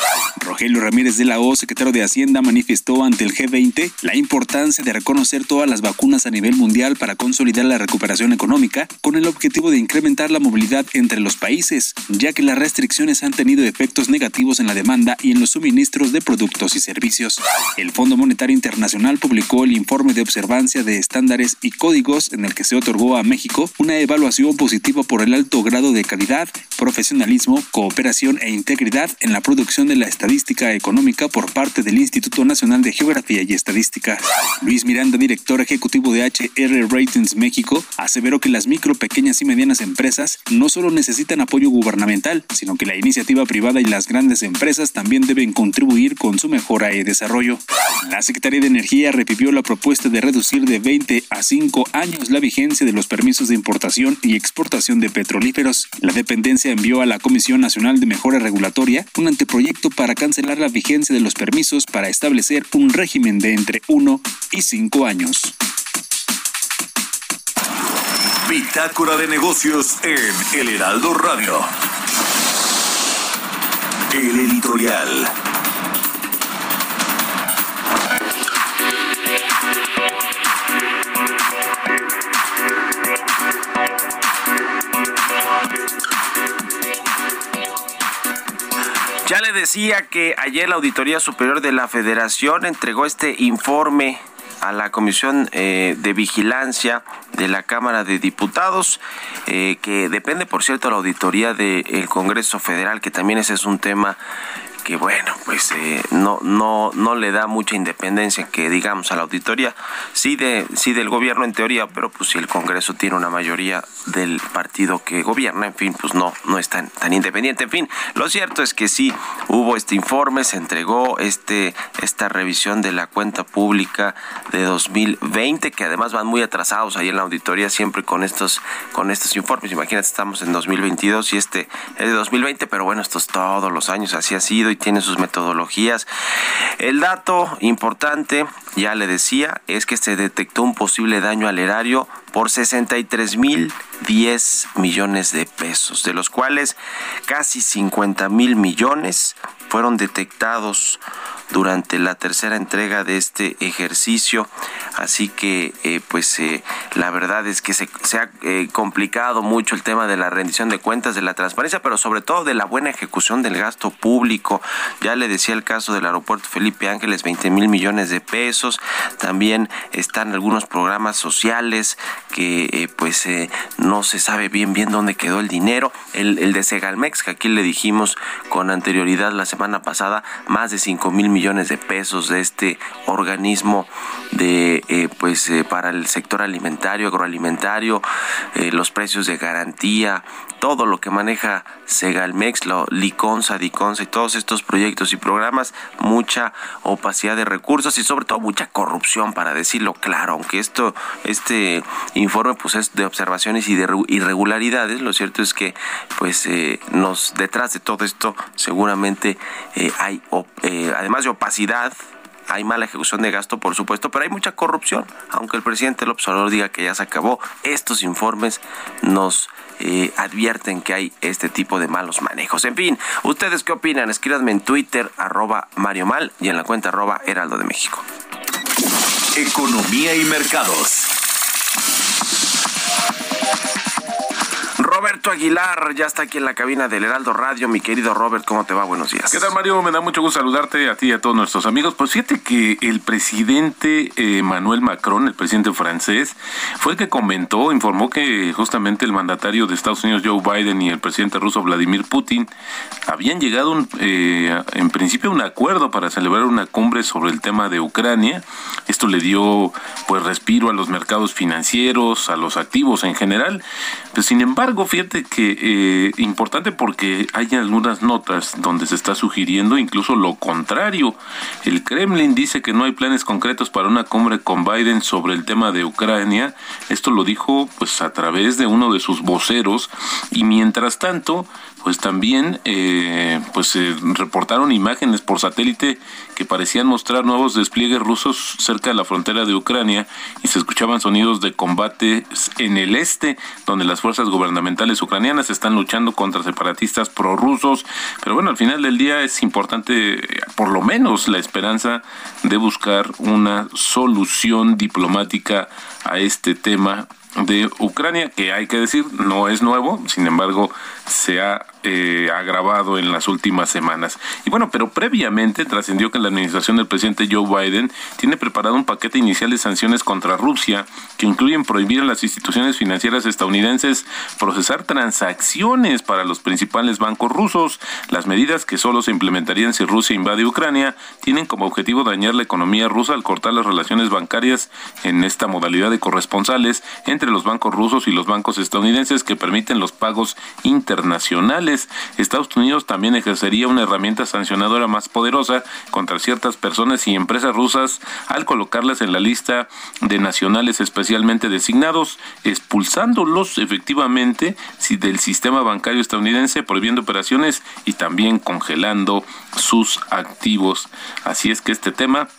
Rogelio 0.42 0.82
Ramírez 0.82 1.16
de 1.16 1.24
la 1.24 1.40
O, 1.40 1.56
secretario 1.56 1.94
de 1.94 2.04
Hacienda, 2.04 2.42
manifestó 2.42 3.06
ante 3.06 3.24
el 3.24 3.34
G20 3.34 3.92
la 4.02 4.16
importancia 4.16 4.84
de 4.84 4.92
reconocer 4.92 5.37
todas 5.46 5.70
las 5.70 5.82
vacunas 5.82 6.26
a 6.26 6.32
nivel 6.32 6.56
mundial 6.56 6.96
para 6.96 7.16
consolidar 7.16 7.66
la 7.66 7.78
recuperación 7.78 8.34
económica 8.34 8.88
con 9.02 9.16
el 9.16 9.28
objetivo 9.28 9.72
de 9.72 9.78
incrementar 9.78 10.32
la 10.32 10.40
movilidad 10.40 10.86
entre 10.94 11.20
los 11.20 11.36
países, 11.36 11.94
ya 12.10 12.34
que 12.34 12.44
las 12.44 12.58
restricciones 12.58 13.24
han 13.24 13.32
tenido 13.32 13.64
efectos 13.64 14.10
negativos 14.10 14.60
en 14.60 14.68
la 14.68 14.74
demanda 14.74 15.18
y 15.22 15.32
en 15.32 15.40
los 15.40 15.52
suministros 15.52 16.12
de 16.12 16.22
productos 16.22 16.76
y 16.76 16.80
servicios. 16.80 17.40
El 17.78 17.92
Fondo 17.92 18.18
Monetario 18.18 18.54
Internacional 18.54 19.18
publicó 19.18 19.64
el 19.64 19.74
informe 19.74 20.14
de 20.14 20.22
observancia 20.22 20.84
de 20.84 20.98
estándares 20.98 21.58
y 21.62 21.72
códigos 21.72 22.32
en 22.34 22.46
el 22.46 22.54
que 22.54 22.64
se 22.64 22.76
otorgó 22.76 23.18
a 23.18 23.24
México 23.24 23.70
una 23.78 23.98
evaluación 24.00 24.56
positiva 24.56 25.04
por 25.04 25.22
el 25.22 25.34
alto 25.34 25.64
grado 25.64 25.92
de 25.92 26.04
calidad, 26.04 26.50
profesionalismo, 26.78 27.64
cooperación 27.72 28.40
e 28.42 28.52
integridad 28.52 29.12
en 29.20 29.34
la 29.34 29.42
producción 29.42 29.88
de 29.88 29.96
la 29.96 30.08
estadística 30.08 30.74
económica 30.74 31.28
por 31.28 31.52
parte 31.52 31.84
del 31.84 31.98
Instituto 31.98 32.46
Nacional 32.46 32.82
de 32.82 32.94
Geografía 32.94 33.42
y 33.42 33.54
Estadística. 33.54 34.18
Luis 34.62 34.86
Miranda 34.86 35.18
director 35.28 35.60
ejecutivo 35.60 36.14
de 36.14 36.24
HR 36.24 36.88
Ratings 36.90 37.36
México, 37.36 37.84
aseveró 37.98 38.40
que 38.40 38.48
las 38.48 38.66
micro, 38.66 38.96
pequeñas 38.96 39.42
y 39.42 39.46
medianas 39.46 39.82
empresas 39.82 40.40
no 40.52 40.70
solo 40.70 40.90
necesitan 40.90 41.42
apoyo 41.42 41.70
gubernamental, 41.70 42.46
sino 42.54 42.78
que 42.78 42.86
la 42.86 42.96
iniciativa 42.96 43.46
privada 43.46 43.82
y 43.82 43.84
las 43.84 44.08
grandes 44.08 44.42
empresas 44.42 44.94
también 44.94 45.28
deben 45.28 45.52
contribuir 45.52 46.16
con 46.16 46.40
su 46.40 46.48
mejora 46.48 46.96
y 46.96 47.04
desarrollo. 47.04 47.60
La 48.10 48.22
Secretaría 48.22 48.62
de 48.62 48.68
Energía 48.68 49.12
revivió 49.12 49.52
la 49.52 49.64
propuesta 49.64 50.08
de 50.08 50.22
reducir 50.22 50.64
de 50.64 50.80
20 50.80 51.26
a 51.30 51.44
5 51.44 51.90
años 51.92 52.30
la 52.30 52.40
vigencia 52.40 52.86
de 52.86 52.94
los 52.94 53.08
permisos 53.08 53.50
de 53.50 53.56
importación 53.56 54.18
y 54.22 54.38
exportación 54.38 55.02
de 55.02 55.10
petrolíferos. 55.10 55.90
La 56.00 56.14
dependencia 56.14 56.72
envió 56.72 57.02
a 57.02 57.06
la 57.06 57.20
Comisión 57.20 57.60
Nacional 57.60 58.00
de 58.00 58.06
Mejora 58.06 58.40
Regulatoria 58.40 59.06
un 59.18 59.28
anteproyecto 59.28 59.90
para 59.90 60.16
cancelar 60.16 60.58
la 60.58 60.70
vigencia 60.70 61.14
de 61.14 61.20
los 61.20 61.34
permisos 61.34 61.84
para 61.92 62.08
establecer 62.08 62.66
un 62.72 62.94
régimen 62.94 63.40
de 63.40 63.54
entre 63.54 63.82
1 63.90 64.22
y 64.54 64.62
5 64.62 65.06
años. 65.06 65.17
Bitácora 68.48 69.18
de 69.18 69.28
negocios 69.28 69.98
en 70.04 70.60
El 70.60 70.70
Heraldo 70.70 71.14
Radio. 71.16 71.60
El 74.14 74.40
editorial. 74.40 75.28
Ya 89.28 89.42
le 89.42 89.52
decía 89.52 90.08
que 90.10 90.36
ayer 90.38 90.70
la 90.70 90.76
Auditoría 90.76 91.20
Superior 91.20 91.62
de 91.62 91.72
la 91.72 91.88
Federación 91.88 92.66
entregó 92.66 93.06
este 93.08 93.36
informe 93.40 94.20
a 94.62 94.72
la 94.72 94.92
Comisión 94.92 95.50
eh, 95.52 95.96
de 96.00 96.14
Vigilancia 96.14 97.04
de 97.34 97.48
la 97.48 97.64
Cámara 97.64 98.04
de 98.04 98.20
Diputados, 98.20 99.00
eh, 99.46 99.78
que 99.82 100.10
depende, 100.10 100.46
por 100.46 100.64
cierto, 100.64 100.90
la 100.90 100.98
auditoría 100.98 101.54
del 101.54 102.08
Congreso 102.10 102.60
Federal, 102.60 103.02
que 103.02 103.12
también 103.12 103.40
ese 103.40 103.54
es 103.54 103.66
un 103.66 103.80
tema 103.80 104.18
que 104.88 104.96
bueno, 104.96 105.34
pues 105.44 105.74
eh, 105.74 106.02
no, 106.12 106.40
no, 106.42 106.92
no 106.94 107.16
le 107.16 107.34
da 107.34 107.46
mucha 107.46 107.76
independencia 107.76 108.48
que 108.48 108.70
digamos 108.70 109.12
a 109.12 109.18
la 109.18 109.24
auditoría, 109.24 109.76
sí, 110.14 110.38
de, 110.38 110.66
sí 110.78 110.94
del 110.94 111.10
gobierno 111.10 111.44
en 111.44 111.52
teoría, 111.52 111.88
pero 111.88 112.10
pues 112.10 112.30
si 112.30 112.38
el 112.38 112.48
Congreso 112.48 112.94
tiene 112.94 113.18
una 113.18 113.30
mayoría 113.30 113.84
del 114.06 114.40
partido 114.54 115.04
que 115.04 115.24
gobierna, 115.24 115.68
en 115.68 115.74
fin, 115.74 115.94
pues 115.94 116.14
no, 116.14 116.32
no 116.46 116.58
es 116.58 116.70
tan, 116.70 116.90
independiente. 117.12 117.66
En 117.66 117.70
fin, 117.70 117.90
lo 118.14 118.30
cierto 118.30 118.64
es 118.64 118.74
que 118.74 118.88
sí 118.88 119.14
hubo 119.50 119.76
este 119.76 119.94
informe, 119.94 120.46
se 120.46 120.56
entregó 120.56 121.20
este, 121.20 121.76
esta 122.02 122.30
revisión 122.30 122.82
de 122.82 122.94
la 122.94 123.08
cuenta 123.08 123.44
pública 123.44 124.16
de 124.54 124.64
2020, 124.64 125.72
que 125.72 125.84
además 125.84 126.14
van 126.14 126.28
muy 126.28 126.42
atrasados 126.42 126.96
ahí 126.96 127.10
en 127.10 127.18
la 127.18 127.24
auditoría 127.24 127.70
siempre 127.70 128.04
con 128.04 128.24
estos, 128.24 128.62
con 128.94 129.12
estos 129.12 129.36
informes. 129.36 129.70
Imagínate, 129.70 130.08
estamos 130.08 130.42
en 130.44 130.54
2022 130.54 131.34
y 131.34 131.38
este 131.38 131.68
es 131.98 132.06
de 132.06 132.14
2020, 132.14 132.68
pero 132.68 132.86
bueno, 132.86 133.02
estos 133.02 133.28
todos 133.28 133.70
los 133.70 133.90
años 133.90 134.14
así 134.14 134.34
ha 134.34 134.40
sido 134.40 134.77
tiene 134.78 135.02
sus 135.02 135.20
metodologías. 135.20 136.08
El 136.78 137.00
dato 137.00 137.58
importante, 137.60 138.46
ya 138.76 138.96
le 138.96 139.08
decía, 139.08 139.62
es 139.68 139.86
que 139.86 139.98
se 139.98 140.16
detectó 140.16 140.64
un 140.64 140.76
posible 140.76 141.22
daño 141.22 141.48
al 141.48 141.60
erario 141.60 142.08
por 142.32 142.50
63 142.50 143.38
mil 143.38 143.74
10 144.06 144.68
millones 144.76 145.32
de 145.32 145.46
pesos, 145.46 146.04
de 146.04 146.14
los 146.14 146.30
cuales 146.30 146.78
casi 147.26 147.62
50 147.62 148.30
mil 148.30 148.56
millones 148.56 149.36
fueron 149.70 149.98
detectados 149.98 151.00
durante 151.52 151.98
la 152.00 152.16
tercera 152.16 152.56
entrega 152.56 153.04
de 153.04 153.18
este 153.18 153.56
ejercicio. 153.60 154.48
Así 154.96 155.30
que, 155.30 155.74
eh, 155.84 156.02
pues, 156.08 156.40
eh, 156.40 156.64
la 156.96 157.10
verdad 157.10 157.46
es 157.48 157.62
que 157.62 157.74
se, 157.74 157.88
ha 158.18 158.30
eh, 158.42 158.68
complicado 158.72 159.42
mucho 159.42 159.76
el 159.76 159.84
tema 159.84 160.08
de 160.08 160.18
la 160.18 160.30
rendición 160.30 160.70
de 160.70 160.80
cuentas, 160.80 161.16
de 161.16 161.22
la 161.22 161.36
transparencia, 161.36 161.82
pero 161.82 161.98
sobre 161.98 162.22
todo 162.22 162.44
de 162.44 162.54
la 162.54 162.66
buena 162.66 162.90
ejecución 162.90 163.44
del 163.44 163.58
gasto 163.58 163.92
público. 163.92 164.62
Ya 165.02 165.16
le 165.16 165.28
decía 165.28 165.56
el 165.56 165.64
caso 165.64 165.94
del 165.94 166.06
aeropuerto 166.06 166.48
Felipe 166.50 166.90
Ángeles, 166.90 167.24
20 167.24 167.50
mil 167.50 167.70
millones 167.70 168.10
de 168.10 168.22
pesos. 168.22 168.80
También 169.20 169.70
están 169.92 170.34
algunos 170.34 170.66
programas 170.66 171.18
sociales 171.18 171.98
que, 172.34 172.90
pues, 172.98 173.28
no 173.78 174.04
se 174.04 174.20
sabe 174.20 174.50
bien 174.50 174.74
bien 174.74 174.92
dónde 174.92 175.16
quedó 175.16 175.40
el 175.40 175.48
dinero. 175.48 175.92
El, 176.14 176.40
el 176.40 176.54
de 176.54 176.64
Segalmex, 176.64 177.24
que 177.24 177.32
aquí 177.32 177.48
le 177.48 177.62
dijimos 177.62 178.18
con 178.50 178.70
anterioridad 178.70 179.32
la 179.32 179.46
semana 179.46 179.82
pasada, 179.82 180.24
más 180.48 180.72
de 180.72 180.80
5 180.80 181.12
mil 181.12 181.30
millones 181.30 181.37
de 181.38 181.78
pesos 181.78 182.30
de 182.30 182.40
este 182.40 182.80
organismo 183.06 183.88
de 184.32 184.84
eh, 184.88 185.08
pues 185.20 185.50
eh, 185.50 185.64
para 185.64 185.90
el 185.90 186.08
sector 186.08 186.42
alimentario, 186.42 187.08
agroalimentario, 187.08 188.02
eh, 188.56 188.72
los 188.72 188.92
precios 188.92 189.28
de 189.28 189.38
garantía, 189.38 190.24
todo 190.60 190.86
lo 190.86 191.00
que 191.00 191.10
maneja 191.10 191.64
Segalmex, 191.86 192.66
lo, 192.66 192.86
Liconza, 192.90 193.58
Diconza 193.58 194.04
y 194.04 194.08
todos 194.08 194.36
estos 194.36 194.64
proyectos 194.64 195.14
y 195.14 195.18
programas, 195.18 195.74
mucha 196.00 196.54
opacidad 196.84 197.36
de 197.36 197.46
recursos 197.46 197.98
y 197.98 198.04
sobre 198.04 198.26
todo 198.26 198.40
mucha 198.40 198.68
corrupción, 198.68 199.34
para 199.34 199.54
decirlo 199.54 199.94
claro, 199.94 200.34
aunque 200.34 200.60
esto, 200.60 200.96
este 201.24 201.84
informe 202.16 202.56
pues 202.56 202.76
es 202.76 202.96
de 202.96 203.06
observaciones 203.06 203.70
y 203.70 203.76
de 203.76 203.88
irregularidades, 204.08 205.02
lo 205.02 205.14
cierto 205.14 205.42
es 205.42 205.54
que 205.54 205.76
pues 206.18 206.50
nos 206.92 207.34
detrás 207.36 207.74
de 207.74 207.80
todo 207.80 208.04
esto 208.04 208.36
seguramente 208.56 209.38
hay 210.00 210.22
además 210.98 211.26
opacidad, 211.30 211.94
hay 212.48 212.64
mala 212.64 212.86
ejecución 212.86 213.22
de 213.22 213.32
gasto, 213.32 213.58
por 213.58 213.76
supuesto, 213.76 214.10
pero 214.10 214.24
hay 214.24 214.30
mucha 214.30 214.54
corrupción. 214.54 215.06
Aunque 215.32 215.58
el 215.58 215.64
presidente 215.64 216.06
López 216.06 216.28
Obrador 216.28 216.50
diga 216.50 216.70
que 216.70 216.84
ya 216.84 216.96
se 216.96 217.04
acabó, 217.04 217.40
estos 217.64 218.04
informes 218.04 218.62
nos 219.02 219.50
eh, 219.80 220.14
advierten 220.18 220.82
que 220.82 220.94
hay 220.94 221.14
este 221.22 221.50
tipo 221.50 221.80
de 221.80 221.88
malos 221.88 222.22
manejos. 222.22 222.66
En 222.66 222.76
fin, 222.76 222.98
¿ustedes 223.24 223.64
qué 223.64 223.74
opinan? 223.74 224.10
Escríbanme 224.10 224.52
en 224.52 224.62
Twitter, 224.62 225.12
arroba 225.18 225.68
Mario 225.76 226.06
Mal, 226.06 226.32
y 226.40 226.50
en 226.50 226.58
la 226.58 226.64
cuenta 226.64 226.90
arroba 226.90 227.22
Heraldo 227.26 227.58
de 227.58 227.66
México. 227.66 228.02
Economía 229.36 230.16
y 230.16 230.24
mercados. 230.26 231.17
Aguilar 235.32 235.94
ya 235.96 236.06
está 236.06 236.24
aquí 236.24 236.38
en 236.38 236.46
la 236.46 236.54
cabina 236.54 236.88
del 236.88 237.04
Heraldo 237.04 237.34
Radio. 237.34 237.68
Mi 237.68 237.80
querido 237.80 238.14
Robert, 238.14 238.46
¿cómo 238.46 238.66
te 238.66 238.74
va? 238.74 238.84
Buenos 238.84 239.12
días. 239.12 239.32
¿Qué 239.32 239.40
tal, 239.40 239.54
Mario? 239.54 239.82
Me 239.82 239.92
da 239.92 240.02
mucho 240.02 240.22
gusto 240.22 240.40
saludarte 240.40 240.90
a 240.90 240.96
ti 240.96 241.08
y 241.08 241.12
a 241.12 241.22
todos 241.22 241.36
nuestros 241.36 241.66
amigos. 241.66 241.96
Pues 241.96 242.12
fíjate 242.12 242.42
que 242.42 242.78
el 242.82 243.00
presidente 243.00 244.12
eh, 244.16 244.42
Manuel 244.42 244.82
Macron, 244.82 245.28
el 245.28 245.34
presidente 245.34 245.74
francés, 245.74 246.36
fue 246.80 246.94
el 246.94 246.98
que 246.98 247.10
comentó, 247.10 247.72
informó 247.72 248.10
que 248.10 248.54
justamente 248.54 249.06
el 249.06 249.14
mandatario 249.14 249.68
de 249.68 249.76
Estados 249.76 250.04
Unidos, 250.04 250.22
Joe 250.26 250.42
Biden, 250.42 250.82
y 250.82 250.90
el 250.90 251.00
presidente 251.00 251.40
ruso, 251.40 251.62
Vladimir 251.62 252.04
Putin, 252.04 252.48
habían 253.08 253.40
llegado 253.40 253.86
eh, 254.00 254.62
en 254.74 254.90
principio 254.90 255.30
a 255.30 255.34
un 255.34 255.42
acuerdo 255.42 255.92
para 255.92 256.10
celebrar 256.10 256.44
una 256.44 256.66
cumbre 256.66 257.04
sobre 257.04 257.32
el 257.32 257.42
tema 257.42 257.70
de 257.70 257.80
Ucrania. 257.80 258.44
Esto 258.88 259.08
le 259.08 259.20
dio 259.20 259.74
pues 260.08 260.24
respiro 260.24 260.70
a 260.70 260.74
los 260.74 260.90
mercados 260.90 261.34
financieros, 261.34 262.30
a 262.30 262.38
los 262.38 262.58
activos 262.58 263.04
en 263.04 263.16
general. 263.16 263.64
Pues, 264.14 264.26
sin 264.26 264.42
embargo, 264.42 264.86
fíjate 264.86 265.17
que 265.24 265.58
eh, 265.60 266.12
importante 266.18 266.72
porque 266.72 267.28
hay 267.34 267.48
algunas 267.56 268.02
notas 268.02 268.54
donde 268.58 268.86
se 268.86 268.96
está 268.96 269.16
sugiriendo 269.16 269.78
incluso 269.78 270.16
lo 270.16 270.36
contrario. 270.36 271.16
El 271.64 271.84
Kremlin 271.84 272.36
dice 272.36 272.62
que 272.62 272.74
no 272.74 272.84
hay 272.84 272.92
planes 272.92 273.26
concretos 273.26 273.70
para 273.70 273.88
una 273.88 274.04
cumbre 274.04 274.40
con 274.40 274.64
Biden 274.64 275.02
sobre 275.02 275.34
el 275.34 275.46
tema 275.46 275.72
de 275.72 275.86
Ucrania. 275.86 276.56
Esto 276.90 277.12
lo 277.12 277.24
dijo 277.24 277.70
pues 277.78 278.02
a 278.02 278.14
través 278.14 278.58
de 278.58 278.66
uno 278.66 278.92
de 278.92 279.00
sus 279.00 279.22
voceros 279.22 279.90
y 280.32 280.44
mientras 280.44 281.00
tanto 281.00 281.46
pues 281.88 282.00
también 282.00 282.60
eh, 282.66 283.40
pues 283.54 283.68
se 283.68 283.96
reportaron 284.02 284.74
imágenes 284.74 285.22
por 285.22 285.40
satélite 285.40 285.98
que 286.36 286.44
parecían 286.44 286.86
mostrar 286.86 287.24
nuevos 287.24 287.54
despliegues 287.54 288.00
rusos 288.00 288.56
cerca 288.60 288.90
de 288.90 288.94
la 288.94 289.06
frontera 289.06 289.46
de 289.46 289.56
Ucrania 289.56 290.06
y 290.44 290.50
se 290.50 290.60
escuchaban 290.60 291.00
sonidos 291.00 291.40
de 291.40 291.54
combate 291.54 292.26
en 292.58 292.76
el 292.76 292.94
este, 292.98 293.38
donde 293.66 293.86
las 293.86 294.02
fuerzas 294.02 294.28
gubernamentales 294.28 295.02
ucranianas 295.02 295.50
están 295.50 295.76
luchando 295.76 296.12
contra 296.12 296.44
separatistas 296.44 297.10
prorrusos. 297.10 297.86
Pero 298.22 298.36
bueno, 298.36 298.50
al 298.50 298.58
final 298.58 298.82
del 298.82 298.98
día 298.98 299.22
es 299.22 299.42
importante, 299.42 300.20
por 300.56 300.68
lo 300.68 300.82
menos, 300.82 301.30
la 301.30 301.38
esperanza 301.38 302.02
de 302.44 302.58
buscar 302.58 303.12
una 303.20 303.70
solución 303.74 304.76
diplomática 304.76 305.70
a 306.04 306.20
este 306.20 306.54
tema 306.54 307.08
de 307.46 307.70
Ucrania, 307.80 308.30
que 308.30 308.52
hay 308.52 308.68
que 308.68 308.78
decir, 308.78 309.06
no 309.14 309.48
es 309.48 309.62
nuevo, 309.62 310.04
sin 310.08 310.26
embargo, 310.28 310.72
se 311.06 311.42
ha 311.42 311.66
eh, 311.84 312.30
agravado 312.36 312.98
en 312.98 313.12
las 313.12 313.28
últimas 313.28 313.70
semanas. 313.70 314.20
Y 314.46 314.50
bueno, 314.50 314.70
pero 314.72 314.90
previamente 314.90 315.66
trascendió 315.66 316.12
que 316.12 316.20
la 316.20 316.30
administración 316.30 316.78
del 316.78 316.88
presidente 316.88 317.28
Joe 317.30 317.48
Biden 317.48 317.92
tiene 318.18 318.38
preparado 318.38 318.76
un 318.76 318.86
paquete 318.86 319.18
inicial 319.18 319.50
de 319.50 319.58
sanciones 319.58 320.04
contra 320.04 320.38
Rusia 320.38 320.86
que 321.18 321.26
incluyen 321.26 321.64
prohibir 321.64 322.02
a 322.02 322.06
las 322.06 322.24
instituciones 322.24 322.78
financieras 322.78 323.26
estadounidenses 323.26 324.06
procesar 324.40 324.84
transacciones 324.84 326.02
para 326.02 326.24
los 326.24 326.40
principales 326.40 327.00
bancos 327.00 327.32
rusos. 327.32 327.80
Las 328.10 328.28
medidas 328.28 328.66
que 328.66 328.78
solo 328.78 329.02
se 329.02 329.12
implementarían 329.12 329.74
si 329.74 329.86
Rusia 329.86 330.16
invade 330.16 330.46
Ucrania 330.46 330.96
tienen 331.22 331.46
como 331.46 331.66
objetivo 331.66 332.04
dañar 332.04 332.36
la 332.36 332.44
economía 332.44 332.88
rusa 332.88 333.14
al 333.14 333.24
cortar 333.24 333.54
las 333.54 333.66
relaciones 333.66 334.10
bancarias 334.10 334.70
en 335.04 335.24
esta 335.24 335.48
modalidad 335.48 335.92
de 335.92 336.00
corresponsales 336.00 336.84
entre 337.06 337.32
los 337.32 337.44
bancos 337.44 337.74
rusos 337.74 338.08
y 338.08 338.12
los 338.12 338.26
bancos 338.26 338.58
estadounidenses 338.58 339.24
que 339.24 339.36
permiten 339.36 339.80
los 339.80 339.92
pagos 339.92 340.38
internacionales. 340.64 341.67
Estados 342.18 342.56
Unidos 342.56 342.86
también 342.86 343.16
ejercería 343.16 343.68
una 343.68 343.84
herramienta 343.84 344.26
sancionadora 344.26 344.88
más 344.88 345.10
poderosa 345.10 345.64
contra 345.92 346.20
ciertas 346.20 346.58
personas 346.58 347.08
y 347.08 347.16
empresas 347.16 347.56
rusas 347.56 348.00
al 348.28 348.46
colocarlas 348.46 349.02
en 349.02 349.12
la 349.12 349.20
lista 349.20 349.68
de 350.02 350.20
nacionales 350.20 350.80
especialmente 350.82 351.50
designados, 351.50 352.20
expulsándolos 352.44 353.58
efectivamente 353.58 354.56
del 354.90 355.20
sistema 355.20 355.62
bancario 355.62 356.02
estadounidense, 356.02 356.64
prohibiendo 356.64 357.02
operaciones 357.02 357.62
y 357.86 357.94
también 357.94 358.40
congelando 358.40 359.24
sus 359.56 360.00
activos. 360.10 360.90
Así 361.24 361.52
es 361.52 361.62
que 361.62 361.72
este 361.72 361.92
tema 361.92 362.30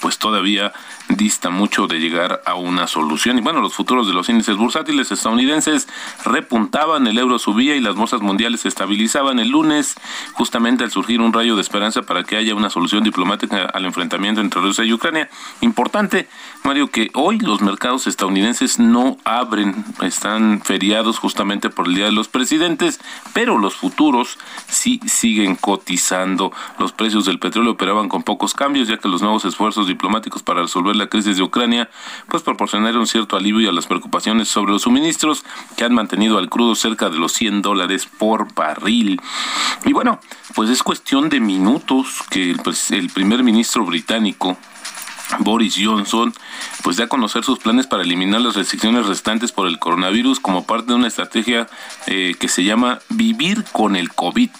pues 0.00 0.18
todavía 0.18 0.72
dista 1.16 1.50
mucho 1.50 1.86
de 1.86 1.98
llegar 1.98 2.42
a 2.46 2.54
una 2.54 2.86
solución. 2.86 3.38
Y 3.38 3.40
bueno, 3.40 3.60
los 3.60 3.74
futuros 3.74 4.06
de 4.06 4.14
los 4.14 4.28
índices 4.28 4.56
bursátiles 4.56 5.10
estadounidenses 5.12 5.88
repuntaban, 6.24 7.06
el 7.06 7.18
euro 7.18 7.38
subía 7.38 7.76
y 7.76 7.80
las 7.80 7.94
bolsas 7.94 8.20
mundiales 8.20 8.60
se 8.60 8.68
estabilizaban 8.68 9.38
el 9.38 9.48
lunes, 9.48 9.94
justamente 10.32 10.84
al 10.84 10.90
surgir 10.90 11.20
un 11.20 11.32
rayo 11.32 11.56
de 11.56 11.62
esperanza 11.62 12.02
para 12.02 12.24
que 12.24 12.36
haya 12.36 12.54
una 12.54 12.70
solución 12.70 13.04
diplomática 13.04 13.64
al 13.66 13.84
enfrentamiento 13.84 14.40
entre 14.40 14.60
Rusia 14.60 14.84
y 14.84 14.92
Ucrania. 14.92 15.28
Importante, 15.60 16.28
Mario, 16.64 16.90
que 16.90 17.10
hoy 17.14 17.38
los 17.38 17.60
mercados 17.60 18.06
estadounidenses 18.06 18.78
no 18.78 19.16
abren, 19.24 19.84
están 20.02 20.60
feriados 20.62 21.18
justamente 21.18 21.70
por 21.70 21.86
el 21.86 21.94
Día 21.94 22.06
de 22.06 22.12
los 22.12 22.28
Presidentes, 22.28 23.00
pero 23.32 23.58
los 23.58 23.74
futuros 23.74 24.38
sí 24.68 25.00
siguen 25.06 25.56
cotizando. 25.56 26.52
Los 26.78 26.92
precios 26.92 27.24
del 27.24 27.38
petróleo 27.38 27.72
operaban 27.72 28.08
con 28.08 28.22
pocos 28.22 28.54
cambios, 28.54 28.88
ya 28.88 28.98
que 28.98 29.08
los 29.08 29.22
nuevos 29.22 29.44
esfuerzos 29.44 29.86
diplomáticos 29.86 30.42
para 30.42 30.62
resolver 30.62 30.96
la 30.96 31.01
la 31.02 31.08
crisis 31.08 31.36
de 31.36 31.42
Ucrania, 31.42 31.90
pues 32.28 32.42
proporcionar 32.42 32.96
un 32.96 33.06
cierto 33.06 33.36
alivio 33.36 33.68
a 33.68 33.72
las 33.72 33.86
preocupaciones 33.86 34.48
sobre 34.48 34.72
los 34.72 34.82
suministros 34.82 35.44
que 35.76 35.84
han 35.84 35.94
mantenido 35.94 36.38
al 36.38 36.48
crudo 36.48 36.74
cerca 36.74 37.10
de 37.10 37.18
los 37.18 37.32
100 37.32 37.62
dólares 37.62 38.06
por 38.06 38.54
barril. 38.54 39.20
Y 39.84 39.92
bueno, 39.92 40.20
pues 40.54 40.70
es 40.70 40.82
cuestión 40.82 41.28
de 41.28 41.40
minutos 41.40 42.22
que 42.30 42.50
el, 42.50 42.60
el 42.90 43.10
primer 43.10 43.42
ministro 43.42 43.84
británico 43.84 44.56
Boris 45.38 45.76
Johnson 45.82 46.32
pues 46.82 46.96
da 46.96 47.04
a 47.04 47.08
conocer 47.08 47.44
sus 47.44 47.58
planes 47.58 47.86
para 47.86 48.02
eliminar 48.02 48.40
las 48.40 48.54
restricciones 48.54 49.06
restantes 49.06 49.52
por 49.52 49.66
el 49.66 49.78
coronavirus 49.78 50.40
como 50.40 50.66
parte 50.66 50.88
de 50.88 50.94
una 50.94 51.08
estrategia 51.08 51.68
eh, 52.06 52.34
que 52.38 52.48
se 52.48 52.64
llama 52.64 53.00
Vivir 53.08 53.64
con 53.72 53.96
el 53.96 54.12
COVID 54.12 54.50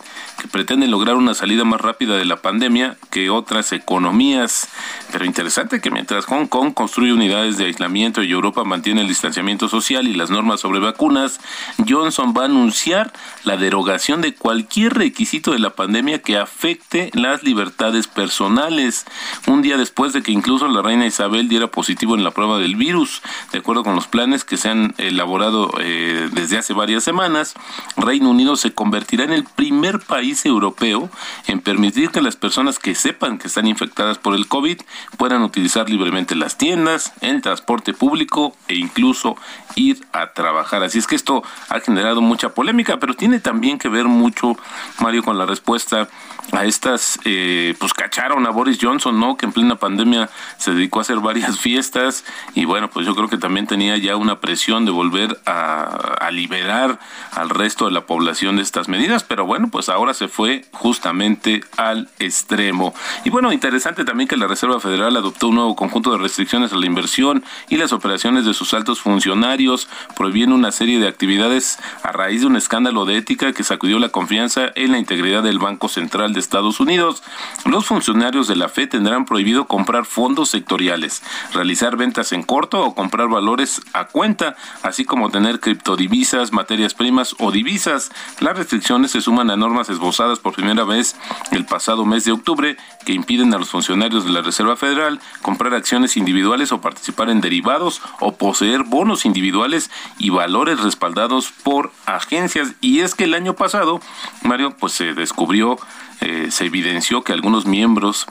que 0.41 0.49
pretende 0.49 0.89
lograr 0.89 1.17
una 1.17 1.35
salida 1.35 1.65
más 1.65 1.81
rápida 1.81 2.17
de 2.17 2.25
la 2.25 2.37
pandemia 2.37 2.97
que 3.11 3.31
otras 3.31 3.73
economías. 3.73 4.69
Pero 5.11 5.25
interesante 5.25 5.81
que 5.81 5.91
mientras 5.91 6.27
Hong 6.27 6.47
Kong 6.47 6.75
construye 6.75 7.13
unidades 7.13 7.59
de 7.59 7.67
aislamiento 7.67 8.23
y 8.23 8.33
Europa 8.33 8.65
mantiene 8.65 9.03
el 9.03 9.09
distanciamiento 9.09 9.69
social 9.69 10.09
y 10.09 10.15
las 10.15 10.31
normas 10.31 10.61
sobre 10.61 10.81
vacunas, 10.81 11.41
Johnson 11.89 12.35
va 12.37 12.43
a 12.43 12.47
anunciar 12.47 13.13
la 13.45 13.57
derogación 13.57 14.21
de 14.21 14.35
cualquier 14.35 14.95
requisito 14.95 15.53
de 15.53 15.59
la 15.59 15.71
pandemia 15.71 16.23
que 16.23 16.39
afecte 16.39 17.11
las 17.15 17.43
libertades 17.43 18.07
personales, 18.07 19.07
un 19.47 19.63
día 19.63 19.77
después 19.77 20.13
de 20.13 20.23
que 20.23 20.33
incluso 20.33 20.67
la 20.69 20.83
reina 20.83 21.07
Isabel 21.07 21.49
diera 21.49 21.69
positivo 21.69 22.15
en 22.15 22.25
la 22.25 22.31
prueba 22.31 22.59
del 22.59 22.77
virus, 22.77 23.23
de 23.53 23.59
acuerdo 23.59 23.85
con 23.85 23.95
los 23.95 24.07
planes 24.07 24.45
que 24.45 24.57
se 24.57 24.69
han 24.69 24.95
elaborado 24.99 25.71
eh, 25.81 26.29
desde 26.33 26.59
hace 26.59 26.73
varias 26.73 27.05
semanas, 27.05 27.55
Reino 27.97 28.31
Unido 28.31 28.57
se 28.57 28.73
convertirá 28.73 29.25
en 29.25 29.33
el 29.33 29.45
primer 29.45 30.01
país 30.01 30.22
europeo 30.45 31.11
en 31.47 31.61
permitir 31.61 32.11
que 32.11 32.23
las 32.23 32.37
personas 32.37 32.79
que 32.79 32.95
sepan 32.95 33.39
que 33.39 33.49
están 33.49 33.67
infectadas 33.67 34.19
por 34.19 34.35
el 34.35 34.47
COVID 34.47 34.81
puedan 35.17 35.43
utilizar 35.43 35.89
libremente 35.89 36.35
las 36.35 36.57
tiendas, 36.57 37.13
el 37.21 37.43
transporte 37.43 37.93
público 37.93 38.57
e 38.69 38.77
incluso 38.77 39.37
ir 39.75 40.05
a 40.13 40.33
trabajar. 40.33 40.83
Así 40.83 40.99
es 40.99 41.07
que 41.07 41.17
esto 41.17 41.43
ha 41.69 41.81
generado 41.81 42.21
mucha 42.21 42.51
polémica, 42.51 42.99
pero 42.99 43.15
tiene 43.15 43.41
también 43.41 43.79
que 43.79 43.89
ver 43.89 44.07
mucho, 44.07 44.57
Mario, 45.01 45.23
con 45.23 45.39
la 45.39 45.47
respuesta 45.47 46.09
a 46.53 46.65
estas, 46.65 47.19
eh, 47.25 47.75
pues 47.79 47.95
cacharon 47.95 48.47
a 48.47 48.51
Boris 48.51 48.79
Johnson, 48.81 49.19
¿no? 49.19 49.37
Que 49.37 49.47
en 49.47 49.53
plena 49.53 49.77
pandemia 49.77 50.29
se 50.59 50.73
dedicó 50.73 50.99
a 50.99 51.03
hacer 51.03 51.21
varias 51.21 51.59
fiestas 51.59 52.25
y 52.55 52.65
bueno, 52.65 52.91
pues 52.91 53.07
yo 53.07 53.15
creo 53.15 53.29
que 53.29 53.39
también 53.39 53.67
tenía 53.67 53.97
ya 53.97 54.17
una 54.17 54.41
presión 54.41 54.85
de 54.85 54.91
volver 54.91 55.41
a 55.47 56.31
liberar 56.33 56.99
al 57.33 57.51
resto 57.51 57.87
de 57.87 57.93
la 57.93 58.07
población 58.07 58.57
de 58.57 58.63
estas 58.63 58.89
medidas, 58.89 59.23
pero 59.23 59.47
bueno, 59.47 59.69
pues 59.71 59.89
ahora 59.89 60.12
se 60.15 60.29
fue 60.29 60.65
justamente 60.73 61.63
al 61.77 62.09
extremo. 62.19 62.95
Y 63.25 63.31
bueno, 63.31 63.53
interesante 63.53 64.05
también 64.05 64.29
que 64.29 64.37
la 64.37 64.47
Reserva 64.47 64.81
Federal 64.81 65.17
adoptó 65.17 65.49
un 65.49 65.57
nuevo 65.57 65.77
conjunto 65.77 66.13
de 66.13 66.19
restricciones 66.19 66.73
a 66.73 66.77
la 66.77 66.87
inversión 66.87 67.45
y 67.69 67.77
las 67.77 67.93
operaciones 67.93 68.45
de 68.45 68.55
sus 68.55 68.75
altos 68.75 69.01
funcionarios, 69.01 69.89
prohibiendo 70.17 70.55
una 70.55 70.73
serie 70.73 70.99
de 70.99 71.09
actividades 71.09 71.79
a 72.03 72.13
raíz 72.13 72.41
de 72.41 72.47
un 72.47 72.57
escándalo 72.57 73.05
de 73.05 73.17
ética 73.17 73.53
que 73.53 73.65
sacudió 73.65 73.99
la 73.99 74.11
confianza 74.11 74.73
en 74.75 74.93
la 74.93 74.99
integridad 74.99 75.43
del 75.43 75.59
Banco 75.59 75.89
Central 75.89 76.33
de 76.33 76.41
Estados 76.41 76.81
Unidos. 76.81 77.23
Los 77.65 77.87
funcionarios 77.87 78.49
de 78.49 78.57
la 78.57 78.69
FED 78.69 78.91
tendrán 78.91 79.25
prohibido 79.25 79.67
comprar 79.67 80.05
fondos 80.05 80.51
sectoriales, 80.51 81.23
realizar 81.53 81.97
ventas 81.97 82.33
en 82.33 82.43
corto 82.43 82.85
o 82.85 82.95
comprar 82.95 83.29
valores 83.29 83.83
a 83.93 84.07
cuenta, 84.07 84.57
así 84.83 85.05
como 85.05 85.31
tener 85.31 85.61
criptodivisas, 85.61 86.53
materias 86.53 86.95
primas 86.95 87.35
o 87.39 87.51
divisas. 87.51 88.11
Las 88.41 88.57
restricciones 88.57 89.11
se 89.13 89.21
suman 89.21 89.51
a 89.51 89.57
normas 89.57 89.89
esbozadas 90.03 90.41
por 90.41 90.55
primera 90.55 90.83
vez 90.83 91.15
el 91.53 91.65
pasado 91.65 92.05
mes 92.05 92.25
de 92.25 92.33
octubre 92.33 92.77
que 93.07 93.13
impiden 93.13 93.55
a 93.55 93.59
los 93.59 93.71
funcionarios 93.71 94.25
de 94.25 94.33
la 94.33 94.43
Reserva 94.43 94.77
Federal 94.77 95.21
comprar 95.43 95.75
acciones 95.75 96.17
individuales 96.17 96.73
o 96.73 96.81
participar 96.81 97.31
en 97.31 97.41
derivados 97.41 98.03
o 98.19 98.33
poseer 98.33 98.83
bonos 98.83 99.25
individuales 99.25 99.93
y 100.19 100.31
valores 100.31 100.81
respaldados 100.81 101.53
por 101.63 101.93
agencias. 102.05 102.73
Y 102.81 103.01
es 103.01 103.15
que 103.15 103.25
el 103.25 103.35
año 103.35 103.55
pasado, 103.55 104.01
Mario, 104.43 104.77
pues 104.77 104.93
se 104.93 105.15
descubrió 105.15 105.79
eh, 106.25 106.53
se 106.53 106.67
evidenció 106.67 107.23
que 107.23 107.33
algunos 107.33 107.67
miembros 107.67 108.27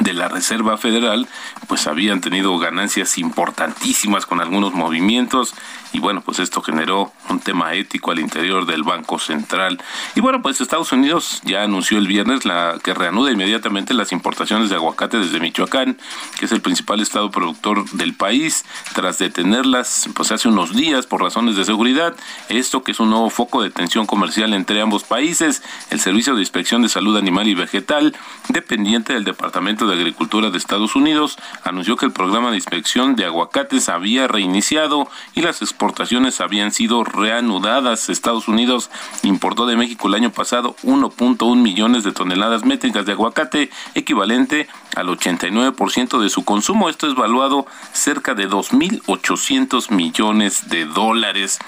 de 0.00 0.12
la 0.12 0.28
Reserva 0.28 0.76
Federal 0.76 1.26
pues 1.66 1.86
habían 1.86 2.20
tenido 2.20 2.58
ganancias 2.58 3.18
importantísimas 3.18 4.26
con 4.26 4.40
algunos 4.40 4.74
movimientos 4.74 5.54
y 5.92 5.98
bueno, 5.98 6.20
pues 6.20 6.40
esto 6.40 6.60
generó 6.60 7.12
un 7.30 7.40
tema 7.40 7.72
ético 7.72 8.10
al 8.10 8.18
interior 8.18 8.66
del 8.66 8.82
Banco 8.82 9.18
Central. 9.18 9.80
Y 10.14 10.20
bueno, 10.20 10.42
pues 10.42 10.60
Estados 10.60 10.92
Unidos 10.92 11.40
ya 11.44 11.62
anunció 11.62 11.96
el 11.96 12.06
viernes 12.06 12.44
la 12.44 12.78
que 12.82 12.92
reanuda 12.92 13.32
inmediatamente 13.32 13.94
las 13.94 14.12
importaciones 14.12 14.68
de 14.68 14.74
aguacate 14.76 15.18
desde 15.18 15.40
Michoacán, 15.40 15.96
que 16.38 16.44
es 16.44 16.52
el 16.52 16.60
principal 16.60 17.00
estado 17.00 17.30
productor 17.30 17.88
del 17.92 18.14
país, 18.14 18.64
tras 18.94 19.18
detenerlas 19.18 20.08
pues 20.14 20.32
hace 20.32 20.48
unos 20.48 20.74
días 20.76 21.06
por 21.06 21.22
razones 21.22 21.56
de 21.56 21.64
seguridad. 21.64 22.14
Esto 22.50 22.82
que 22.82 22.92
es 22.92 23.00
un 23.00 23.10
nuevo 23.10 23.30
foco 23.30 23.62
de 23.62 23.70
tensión 23.70 24.06
comercial 24.06 24.52
entre 24.52 24.82
ambos 24.82 25.04
países, 25.04 25.62
el 25.90 26.00
Servicio 26.00 26.34
de 26.34 26.40
Inspección 26.40 26.82
de 26.82 26.90
Salud 26.90 27.16
Animal 27.16 27.48
y 27.48 27.54
Vegetal, 27.54 28.14
dependiente 28.48 29.14
del 29.14 29.24
Departamento 29.24 29.65
de 29.66 29.94
Agricultura 29.94 30.50
de 30.50 30.58
Estados 30.58 30.94
Unidos, 30.94 31.36
anunció 31.64 31.96
que 31.96 32.06
el 32.06 32.12
programa 32.12 32.50
de 32.50 32.56
inspección 32.56 33.16
de 33.16 33.24
aguacates 33.24 33.88
había 33.88 34.28
reiniciado 34.28 35.08
y 35.34 35.42
las 35.42 35.60
exportaciones 35.60 35.86
exportaciones 35.86 36.40
habían 36.40 36.72
sido 36.72 37.04
reanudadas. 37.04 38.08
Estados 38.08 38.48
Unidos 38.48 38.90
importó 39.22 39.66
de 39.66 39.76
México 39.76 40.08
el 40.08 40.14
año 40.14 40.30
pasado 40.30 40.76
1.1 40.84 41.56
millones 41.56 42.04
de 42.04 42.12
toneladas 42.12 42.64
métricas 42.64 43.06
de 43.06 43.12
aguacate, 43.12 43.70
equivalente 43.94 44.68
al 44.94 45.08
89% 45.08 46.18
de 46.18 46.30
su 46.30 46.44
consumo. 46.44 46.88
Esto 46.88 47.06
es 47.06 47.14
valuado 47.14 47.66
cerca 47.92 48.34
de 48.34 48.48
2.800 48.48 49.90
millones 49.90 50.68
de 50.68 50.86
dólares. 50.86 51.58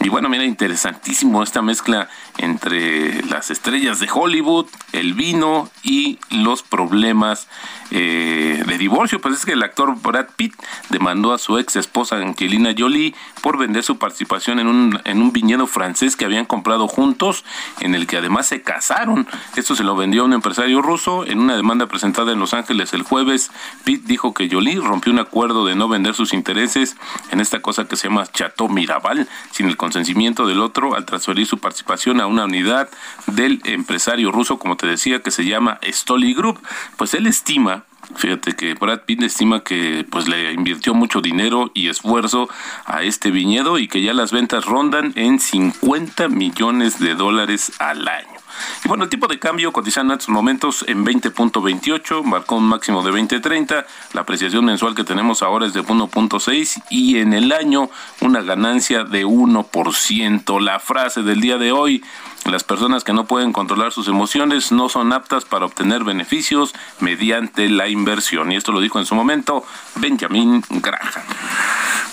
Y 0.00 0.08
bueno, 0.08 0.28
mira, 0.28 0.44
interesantísimo 0.44 1.42
esta 1.42 1.62
mezcla 1.62 2.08
entre 2.38 3.22
las 3.24 3.50
estrellas 3.50 4.00
de 4.00 4.08
Hollywood, 4.12 4.66
el 4.92 5.14
vino 5.14 5.70
y 5.82 6.18
los 6.30 6.62
problemas 6.62 7.48
eh, 7.90 8.62
de 8.66 8.78
divorcio. 8.78 9.20
Pues 9.20 9.34
es 9.34 9.44
que 9.44 9.52
el 9.52 9.62
actor 9.62 10.00
Brad 10.00 10.28
Pitt 10.36 10.54
demandó 10.90 11.32
a 11.32 11.38
su 11.38 11.58
ex 11.58 11.76
esposa 11.76 12.16
Angelina 12.16 12.74
Jolie 12.76 13.14
por 13.42 13.58
vender 13.58 13.82
su 13.82 13.98
participación 13.98 14.60
en 14.60 14.66
un, 14.66 15.00
en 15.04 15.22
un 15.22 15.32
viñedo 15.32 15.66
francés 15.66 16.16
que 16.16 16.24
habían 16.24 16.44
comprado 16.44 16.86
juntos, 16.86 17.44
en 17.80 17.94
el 17.94 18.06
que 18.06 18.16
además 18.16 18.46
se 18.46 18.62
casaron. 18.62 19.26
Esto 19.56 19.74
se 19.74 19.84
lo 19.84 19.96
vendió 19.96 20.22
a 20.22 20.24
un 20.26 20.32
empresario 20.32 20.82
ruso 20.82 21.26
en 21.26 21.38
una 21.40 21.56
demanda 21.56 21.86
presentada 21.86 22.32
en 22.32 22.40
Los 22.40 22.54
Ángeles 22.54 22.92
el 22.92 23.02
jueves. 23.02 23.50
Pitt 23.84 24.04
dijo 24.04 24.34
que 24.34 24.48
Jolie 24.50 24.80
rompió 24.80 25.12
un 25.12 25.18
acuerdo 25.18 25.64
de 25.64 25.74
no 25.74 25.88
vender 25.88 26.14
sus 26.14 26.32
intereses 26.32 26.96
en 27.30 27.40
esta 27.40 27.60
cosa 27.60 27.86
que 27.88 27.96
se 27.96 28.08
llama 28.08 28.26
Chateau 28.26 28.68
Mirabal 28.68 29.28
sin 29.50 29.66
el 29.66 29.76
consentimiento 29.76 30.46
del 30.46 30.60
otro 30.60 30.94
al 30.94 31.04
transferir 31.04 31.46
su 31.46 31.58
participación 31.58 32.20
a 32.20 32.27
una 32.28 32.44
unidad 32.44 32.88
del 33.26 33.60
empresario 33.64 34.30
ruso, 34.30 34.58
como 34.58 34.76
te 34.76 34.86
decía, 34.86 35.22
que 35.22 35.30
se 35.30 35.44
llama 35.44 35.80
Stoli 35.82 36.34
Group. 36.34 36.60
Pues 36.96 37.14
él 37.14 37.26
estima 37.26 37.84
Fíjate 38.16 38.56
que 38.56 38.74
Brad 38.74 39.00
Pitt 39.00 39.22
estima 39.22 39.62
que 39.62 40.06
pues 40.08 40.28
le 40.28 40.52
invirtió 40.52 40.94
mucho 40.94 41.20
dinero 41.20 41.70
y 41.74 41.88
esfuerzo 41.88 42.48
a 42.86 43.02
este 43.02 43.30
viñedo 43.30 43.78
y 43.78 43.86
que 43.86 44.02
ya 44.02 44.14
las 44.14 44.32
ventas 44.32 44.64
rondan 44.64 45.12
en 45.14 45.38
50 45.38 46.28
millones 46.28 46.98
de 46.98 47.14
dólares 47.14 47.72
al 47.78 48.08
año. 48.08 48.37
Y 48.84 48.88
bueno, 48.88 49.04
el 49.04 49.10
tipo 49.10 49.26
de 49.26 49.38
cambio 49.38 49.72
cotizando 49.72 50.12
en 50.12 50.18
estos 50.18 50.32
momentos 50.32 50.84
en 50.88 51.04
20.28, 51.04 52.22
marcó 52.24 52.56
un 52.56 52.64
máximo 52.64 53.02
de 53.02 53.10
20.30, 53.12 53.86
la 54.12 54.20
apreciación 54.20 54.64
mensual 54.64 54.94
que 54.94 55.04
tenemos 55.04 55.42
ahora 55.42 55.66
es 55.66 55.72
de 55.72 55.82
1.6 55.82 56.82
y 56.90 57.18
en 57.18 57.32
el 57.32 57.52
año 57.52 57.90
una 58.20 58.42
ganancia 58.42 59.04
de 59.04 59.24
1%. 59.26 60.60
La 60.60 60.78
frase 60.78 61.22
del 61.22 61.40
día 61.40 61.58
de 61.58 61.72
hoy, 61.72 62.02
las 62.44 62.64
personas 62.64 63.04
que 63.04 63.12
no 63.12 63.26
pueden 63.26 63.52
controlar 63.52 63.92
sus 63.92 64.08
emociones 64.08 64.72
no 64.72 64.88
son 64.88 65.12
aptas 65.12 65.44
para 65.44 65.66
obtener 65.66 66.04
beneficios 66.04 66.74
mediante 67.00 67.68
la 67.68 67.88
inversión. 67.88 68.52
Y 68.52 68.56
esto 68.56 68.72
lo 68.72 68.80
dijo 68.80 68.98
en 68.98 69.06
su 69.06 69.14
momento 69.14 69.64
Benjamin 69.96 70.62
Graham. 70.70 71.24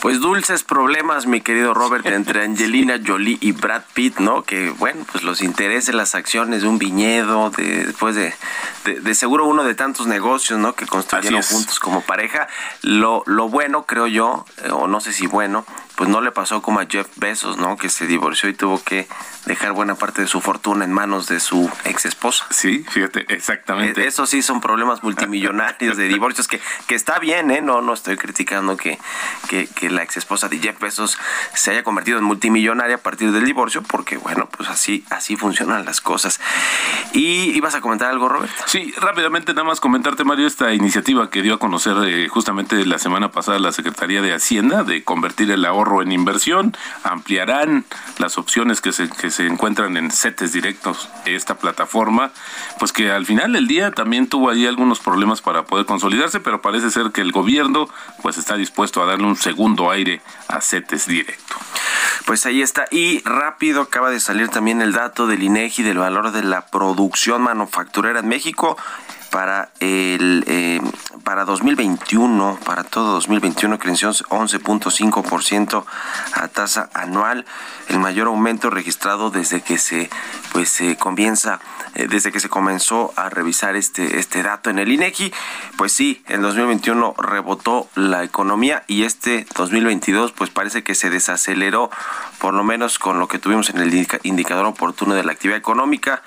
Pues 0.02 0.20
dulces 0.20 0.64
problemas, 0.64 1.26
mi 1.26 1.42
querido 1.42 1.74
Robert, 1.74 2.06
entre 2.06 2.44
Angelina 2.44 3.00
Jolie 3.06 3.38
y 3.42 3.54
Brad 3.54 3.84
Pitt, 3.94 4.20
¿no? 4.20 4.44
Que 4.44 4.70
bueno, 4.70 5.06
pues 5.12 5.24
los 5.24 5.42
intereses, 5.42 5.96
las 5.96 6.14
acciones 6.14 6.62
de 6.62 6.68
un 6.68 6.78
viñedo, 6.78 7.50
de, 7.50 7.86
después 7.86 8.16
de, 8.16 8.34
de, 8.84 9.16
seguro 9.16 9.46
uno 9.46 9.64
de 9.64 9.74
tantos 9.74 10.06
negocios, 10.06 10.60
¿no? 10.60 10.76
Que 10.76 10.86
construyeron 10.86 11.42
juntos 11.42 11.80
como 11.80 12.02
pareja. 12.02 12.48
Lo, 12.82 13.24
lo 13.26 13.50
bueno, 13.50 13.86
creo 13.88 14.06
yo, 14.06 14.46
eh, 14.64 14.70
o 14.70 14.88
no 14.88 15.00
sé 15.00 15.12
si 15.12 15.26
bueno, 15.26 15.66
pues 15.96 16.10
no 16.10 16.22
le 16.22 16.32
pasó 16.32 16.62
como 16.62 16.80
a 16.80 16.86
Jeff 16.86 17.08
Bezos, 17.16 17.58
¿no? 17.58 17.78
Que 17.78 17.90
se 17.90 18.08
divorció 18.08 18.50
y 18.50 18.54
tuvo 18.54 18.84
que 18.84 19.08
dejar 19.46 19.74
buena 19.74 19.96
parte 19.96 20.22
de 20.22 20.28
su 20.28 20.42
fortuna 20.42 20.86
en 20.86 20.92
manos 20.92 21.28
de 21.28 21.40
su 21.40 21.70
ex 21.86 22.06
esposa. 22.06 22.46
Sí, 22.50 22.86
fíjate, 22.90 23.26
exactamente. 23.34 24.04
E, 24.04 24.08
eso 24.08 24.26
sí 24.26 24.42
son 24.42 24.62
problemas 24.62 25.04
multimillonarios 25.04 25.98
de 25.98 26.08
divorcios, 26.08 26.48
que, 26.48 26.60
que 26.88 26.96
está 26.96 27.20
bien, 27.20 27.52
¿eh? 27.52 27.62
No, 27.62 27.82
no 27.82 27.94
estoy 27.94 28.18
criticando 28.18 28.76
que, 28.78 29.00
que, 29.48 29.68
que 29.68 29.90
la 29.90 30.04
ex 30.04 30.18
esposa 30.18 30.50
de 30.50 30.60
Jeff 30.60 30.80
Bezos 30.80 31.18
se 31.54 31.72
haya 31.72 31.84
convertido 31.84 32.18
en 32.18 32.24
multimillonaria 32.24 32.96
a 32.96 33.00
partir 33.00 33.32
del 33.32 33.46
divorcio, 33.46 33.82
porque 33.84 34.18
bueno, 34.18 34.50
pues 34.50 34.70
así, 34.70 35.06
así 35.10 35.36
funcionan 35.36 35.86
las 35.86 36.02
cosas. 36.02 36.40
¿Y 37.14 37.56
ibas 37.56 37.76
a 37.76 37.82
comentar 37.82 38.10
algo, 38.10 38.28
Roberto? 38.28 38.64
Sí, 38.66 38.94
rápidamente 38.98 39.54
nada 39.54 39.66
más 39.66 39.80
comentarte, 39.80 40.24
Mario, 40.24 40.48
esta 40.48 40.74
iniciativa 40.74 41.30
que 41.30 41.42
dio 41.42 41.54
a 41.54 41.60
conocer 41.60 41.96
eh, 42.06 42.28
justamente 42.28 42.86
la 42.86 43.00
semana 43.00 43.32
pasada 43.32 43.60
la 43.60 43.72
Secretaría 43.72 44.22
de 44.22 44.34
Hacienda 44.34 44.84
de 44.84 45.04
convertir 45.04 45.52
el 45.52 45.64
ahorro 45.66 45.85
en 46.02 46.12
inversión, 46.12 46.76
ampliarán 47.04 47.86
las 48.18 48.38
opciones 48.38 48.82
que 48.82 48.92
se, 48.92 49.10
que 49.10 49.30
se 49.30 49.46
encuentran 49.48 49.98
en 49.98 50.12
CETES 50.12 50.54
directos, 50.54 51.10
esta 51.26 51.58
plataforma, 51.58 52.32
pues 52.80 52.92
que 52.92 53.12
al 53.12 53.26
final 53.26 53.54
del 53.54 53.68
día 53.68 53.92
también 53.92 54.28
tuvo 54.28 54.50
ahí 54.50 54.66
algunos 54.66 55.00
problemas 55.00 55.42
para 55.42 55.66
poder 55.66 55.86
consolidarse, 55.86 56.40
pero 56.40 56.62
parece 56.62 56.92
ser 56.92 57.12
que 57.12 57.22
el 57.22 57.32
gobierno 57.32 57.90
pues 58.22 58.38
está 58.38 58.56
dispuesto 58.56 59.02
a 59.02 59.06
darle 59.06 59.26
un 59.26 59.36
segundo 59.36 59.92
aire 59.92 60.22
a 60.48 60.62
CETES 60.62 61.08
directo. 61.08 61.56
Pues 62.26 62.46
ahí 62.46 62.62
está. 62.62 62.86
Y 62.90 63.22
rápido 63.24 63.82
acaba 63.82 64.10
de 64.10 64.20
salir 64.20 64.50
también 64.50 64.82
el 64.82 64.94
dato 64.94 65.28
del 65.28 65.44
INEGI 65.44 65.84
del 65.84 66.00
valor 66.00 66.32
de 66.32 66.44
la 66.44 66.66
producción 66.68 67.42
manufacturera 67.42 68.20
en 68.20 68.28
México 68.28 68.78
para 69.36 69.68
el 69.82 70.46
eh, 70.48 70.80
para 71.26 71.44
2021, 71.44 72.58
para 72.64 72.86
todo 72.86 73.12
2021 73.16 73.78
creció 73.80 74.12
11.5% 74.12 75.84
a 76.36 76.48
tasa 76.48 76.90
anual, 76.94 77.46
el 77.90 78.00
mayor 78.00 78.28
aumento 78.28 78.70
registrado 78.70 79.32
desde 79.32 79.60
que 79.60 79.78
se 79.78 80.10
pues 80.54 80.70
se 80.70 80.96
comienza 80.96 81.60
eh, 81.96 82.08
desde 82.10 82.32
que 82.32 82.40
se 82.40 82.48
comenzó 82.48 83.12
a 83.18 83.28
revisar 83.28 83.76
este 83.76 84.20
este 84.20 84.42
dato 84.42 84.70
en 84.70 84.80
el 84.80 84.90
INEGI, 84.90 85.34
pues 85.76 85.92
sí, 85.92 86.24
en 86.30 86.42
2021 86.42 87.16
rebotó 87.18 87.90
la 87.96 88.24
economía 88.24 88.86
y 88.88 89.04
este 89.04 89.46
2022 89.58 90.32
pues 90.32 90.50
parece 90.50 90.82
que 90.82 90.96
se 90.96 91.10
desaceleró 91.10 91.90
por 92.40 92.54
lo 92.54 92.64
menos 92.64 93.00
con 93.00 93.20
lo 93.20 93.28
que 93.28 93.40
tuvimos 93.40 93.70
en 93.70 93.80
el 93.80 94.08
indicador 94.24 94.66
oportuno 94.66 95.14
de 95.14 95.26
la 95.26 95.34
actividad 95.34 95.58
económica, 95.58 96.24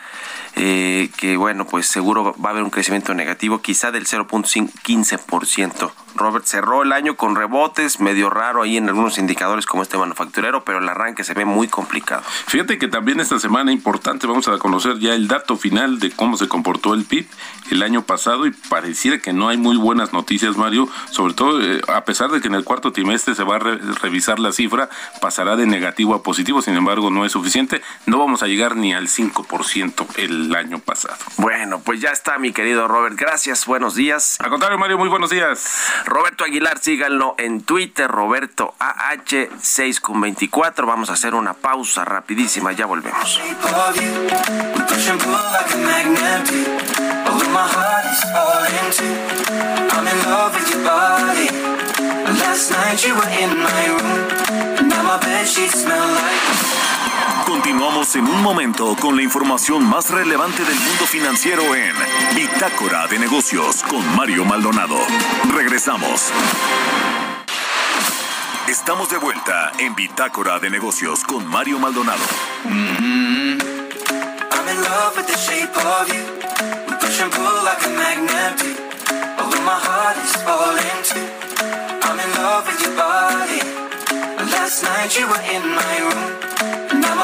eh, 0.56 1.10
que 1.16 1.36
bueno, 1.36 1.66
pues 1.66 1.86
seguro 1.86 2.34
va 2.42 2.50
a 2.50 2.52
haber 2.52 2.62
un 2.62 2.70
crecimiento 2.70 3.14
negativo, 3.14 3.60
quizá 3.60 3.90
del 3.90 4.06
0.15%. 4.06 5.90
Robert 6.14 6.44
cerró 6.44 6.82
el 6.82 6.92
año 6.92 7.16
con 7.16 7.36
rebotes, 7.36 8.00
medio 8.00 8.28
raro 8.28 8.62
ahí 8.62 8.76
en 8.76 8.88
algunos 8.88 9.18
indicadores 9.18 9.66
como 9.66 9.82
este 9.82 9.96
manufacturero, 9.96 10.64
pero 10.64 10.78
el 10.78 10.88
arranque 10.88 11.24
se 11.24 11.34
ve 11.34 11.44
muy 11.44 11.68
complicado. 11.68 12.22
Fíjate 12.46 12.78
que 12.78 12.88
también 12.88 13.20
esta 13.20 13.38
semana 13.38 13.72
importante 13.72 14.26
vamos 14.26 14.48
a 14.48 14.58
conocer 14.58 14.98
ya 14.98 15.14
el 15.14 15.28
dato 15.28 15.56
final 15.56 15.98
de 16.00 16.10
cómo 16.10 16.36
se 16.36 16.48
comportó 16.48 16.94
el 16.94 17.04
PIB 17.04 17.28
el 17.70 17.82
año 17.82 18.02
pasado 18.02 18.46
y 18.46 18.50
pareciera 18.50 19.18
que 19.18 19.32
no 19.32 19.48
hay 19.48 19.56
muy 19.56 19.76
buenas 19.76 20.12
noticias, 20.12 20.56
Mario, 20.56 20.88
sobre 21.10 21.34
todo 21.34 21.62
eh, 21.62 21.80
a 21.88 22.04
pesar 22.04 22.30
de 22.30 22.40
que 22.40 22.48
en 22.48 22.54
el 22.54 22.64
cuarto 22.64 22.92
trimestre 22.92 23.34
se 23.34 23.44
va 23.44 23.56
a 23.56 23.58
revisar 23.58 24.38
la 24.38 24.52
cifra, 24.52 24.88
pasará 25.20 25.56
de 25.56 25.66
negativo 25.66 26.14
a 26.14 26.22
positivo, 26.22 26.62
sin 26.62 26.74
embargo 26.74 27.10
no 27.10 27.24
es 27.24 27.32
suficiente, 27.32 27.82
no 28.06 28.18
vamos 28.18 28.42
a 28.42 28.46
llegar 28.46 28.76
ni 28.76 28.94
al 28.94 29.08
5% 29.08 30.06
el 30.16 30.37
año 30.54 30.78
pasado. 30.78 31.16
Bueno, 31.36 31.80
pues 31.80 32.00
ya 32.00 32.10
está 32.10 32.38
mi 32.38 32.52
querido 32.52 32.88
Robert, 32.88 33.16
gracias, 33.16 33.66
buenos 33.66 33.94
días. 33.94 34.36
Al 34.40 34.50
contrario, 34.50 34.78
Mario, 34.78 34.98
muy 34.98 35.08
buenos 35.08 35.30
días. 35.30 35.92
Roberto 36.04 36.44
Aguilar, 36.44 36.78
síganlo 36.78 37.34
en 37.38 37.62
Twitter, 37.62 38.08
Roberto 38.10 38.74
AH6 38.78 40.00
con 40.00 40.20
24. 40.20 40.86
Vamos 40.86 41.10
a 41.10 41.14
hacer 41.14 41.34
una 41.34 41.54
pausa 41.54 42.04
rapidísima, 42.04 42.72
ya 42.72 42.86
volvemos. 42.86 43.40
Continuamos 57.48 58.14
en 58.14 58.26
un 58.26 58.42
momento 58.42 58.94
con 59.00 59.16
la 59.16 59.22
información 59.22 59.82
más 59.82 60.10
relevante 60.10 60.62
del 60.62 60.74
mundo 60.74 61.06
financiero 61.06 61.74
en 61.74 61.94
Bitácora 62.36 63.06
de 63.06 63.18
Negocios 63.18 63.82
con 63.84 64.04
Mario 64.14 64.44
Maldonado. 64.44 64.96
Regresamos. 65.54 66.30
Estamos 68.68 69.08
de 69.08 69.16
vuelta 69.16 69.72
en 69.78 69.94
Bitácora 69.94 70.58
de 70.58 70.68
Negocios 70.68 71.24
con 71.24 71.46
Mario 71.46 71.78
Maldonado. 71.78 72.22
I'm 72.66 73.58
in 74.68 74.82
love 74.82 75.16
with 75.16 75.26
the 75.26 75.38
shape 75.38 75.74
of 75.74 76.06
you. 76.12 76.22
We 76.86 76.96
push 77.00 77.18
and 77.22 77.32
pull 77.32 77.64
like 77.64 77.82
a 77.82 77.88
my 79.64 79.78
heart 79.80 80.16
is 80.18 80.36
falling. 80.44 81.02
I'm 82.02 82.18
in 82.20 82.30
love 82.40 82.66
with 82.66 82.80
your 82.82 82.94
body. 82.94 83.60
Last 84.52 84.82
night 84.82 85.16
you 85.18 85.26
were 85.26 85.42
in 85.50 85.62
my 85.74 85.98
room. 86.08 86.47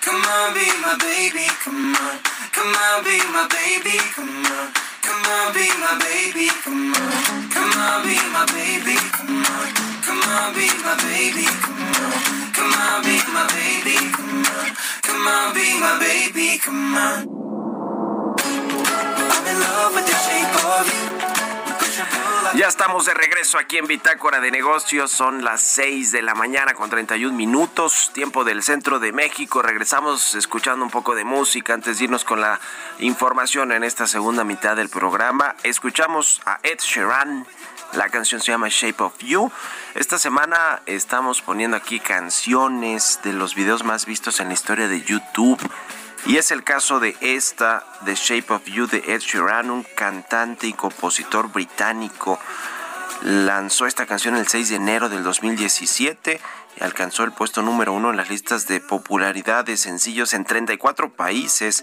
Come 0.00 0.22
on. 0.24 0.54
Be 0.54 0.66
my 0.82 0.96
baby. 1.00 1.46
Come 1.64 1.94
on. 1.94 2.18
Come 2.52 2.74
on, 2.74 3.04
be 3.04 3.16
my 3.32 3.46
baby. 3.48 3.98
Come 4.14 4.44
on. 4.46 4.72
Come 5.02 5.24
on, 5.24 5.54
be 5.54 5.66
my 5.80 5.98
baby. 6.00 6.48
Come 6.64 6.94
on. 6.94 7.50
Come 7.50 7.72
on, 7.80 8.02
be 8.04 8.16
my 8.32 8.46
baby. 8.52 8.96
Come 9.12 9.44
on. 9.44 9.68
Come 10.02 10.22
on, 10.24 10.54
be 10.54 10.66
my 10.84 10.94
baby. 11.04 11.46
Come 11.46 11.82
on. 12.00 12.52
Come 12.52 12.74
on, 12.74 13.02
be 13.04 13.16
my 13.32 13.46
baby. 13.54 13.96
Come 14.12 14.44
on. 14.44 14.76
Come 15.02 15.26
on, 15.28 15.54
be 15.54 15.80
my 15.80 15.98
baby. 16.00 16.58
Come 16.58 16.94
on. 16.96 17.40
I'm 19.18 19.46
in 19.46 19.60
love 19.60 19.94
with 19.94 20.06
the 20.06 20.16
shape 20.26 20.64
of 20.64 20.86
you. 20.92 21.19
Ya 22.54 22.66
estamos 22.66 23.06
de 23.06 23.14
regreso 23.14 23.58
aquí 23.58 23.78
en 23.78 23.86
Bitácora 23.86 24.40
de 24.40 24.50
Negocios. 24.50 25.12
Son 25.12 25.44
las 25.44 25.60
6 25.60 26.10
de 26.10 26.20
la 26.20 26.34
mañana 26.34 26.74
con 26.74 26.90
31 26.90 27.32
minutos, 27.32 28.10
tiempo 28.12 28.42
del 28.42 28.64
centro 28.64 28.98
de 28.98 29.12
México. 29.12 29.62
Regresamos 29.62 30.34
escuchando 30.34 30.84
un 30.84 30.90
poco 30.90 31.14
de 31.14 31.22
música 31.22 31.74
antes 31.74 31.98
de 31.98 32.04
irnos 32.06 32.24
con 32.24 32.40
la 32.40 32.58
información 32.98 33.70
en 33.70 33.84
esta 33.84 34.08
segunda 34.08 34.42
mitad 34.42 34.74
del 34.74 34.88
programa. 34.88 35.54
Escuchamos 35.62 36.42
a 36.44 36.58
Ed 36.64 36.80
Sheeran. 36.80 37.46
La 37.92 38.08
canción 38.08 38.40
se 38.40 38.50
llama 38.50 38.66
Shape 38.68 39.00
of 39.04 39.18
You. 39.20 39.50
Esta 39.94 40.18
semana 40.18 40.82
estamos 40.86 41.42
poniendo 41.42 41.76
aquí 41.76 42.00
canciones 42.00 43.20
de 43.22 43.32
los 43.32 43.54
videos 43.54 43.84
más 43.84 44.06
vistos 44.06 44.40
en 44.40 44.48
la 44.48 44.54
historia 44.54 44.88
de 44.88 45.02
YouTube. 45.02 45.60
Y 46.26 46.36
es 46.36 46.50
el 46.50 46.64
caso 46.64 47.00
de 47.00 47.16
esta, 47.20 47.84
The 48.04 48.14
Shape 48.14 48.52
of 48.52 48.64
You 48.66 48.86
de 48.86 49.02
Ed 49.06 49.20
Sheeran, 49.20 49.70
un 49.70 49.82
cantante 49.82 50.66
y 50.66 50.72
compositor 50.72 51.50
británico. 51.50 52.38
Lanzó 53.22 53.86
esta 53.86 54.06
canción 54.06 54.36
el 54.36 54.46
6 54.46 54.70
de 54.70 54.76
enero 54.76 55.08
del 55.08 55.22
2017 55.22 56.40
y 56.76 56.84
alcanzó 56.84 57.24
el 57.24 57.32
puesto 57.32 57.62
número 57.62 57.92
uno 57.92 58.10
en 58.10 58.16
las 58.16 58.30
listas 58.30 58.66
de 58.66 58.80
popularidad 58.80 59.64
de 59.64 59.76
sencillos 59.76 60.34
en 60.34 60.44
34 60.44 61.12
países. 61.12 61.82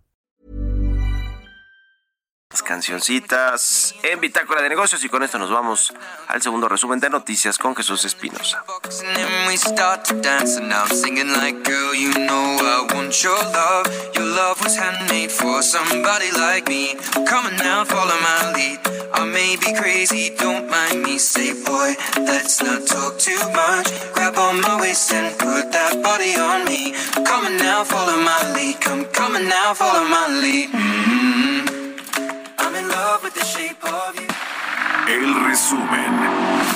Las 2.51 2.63
cancioncitas 2.63 3.95
en 4.03 4.19
Bitácora 4.19 4.61
de 4.61 4.67
Negocios 4.67 5.01
y 5.05 5.09
con 5.09 5.23
esto 5.23 5.39
nos 5.39 5.49
vamos 5.49 5.93
al 6.27 6.41
segundo 6.41 6.67
resumen 6.67 6.99
de 6.99 7.09
noticias 7.09 7.57
con 7.57 7.73
Jesús 7.75 8.03
Espinosa. 8.03 8.65
El 35.07 35.45
resumen. 35.45 36.70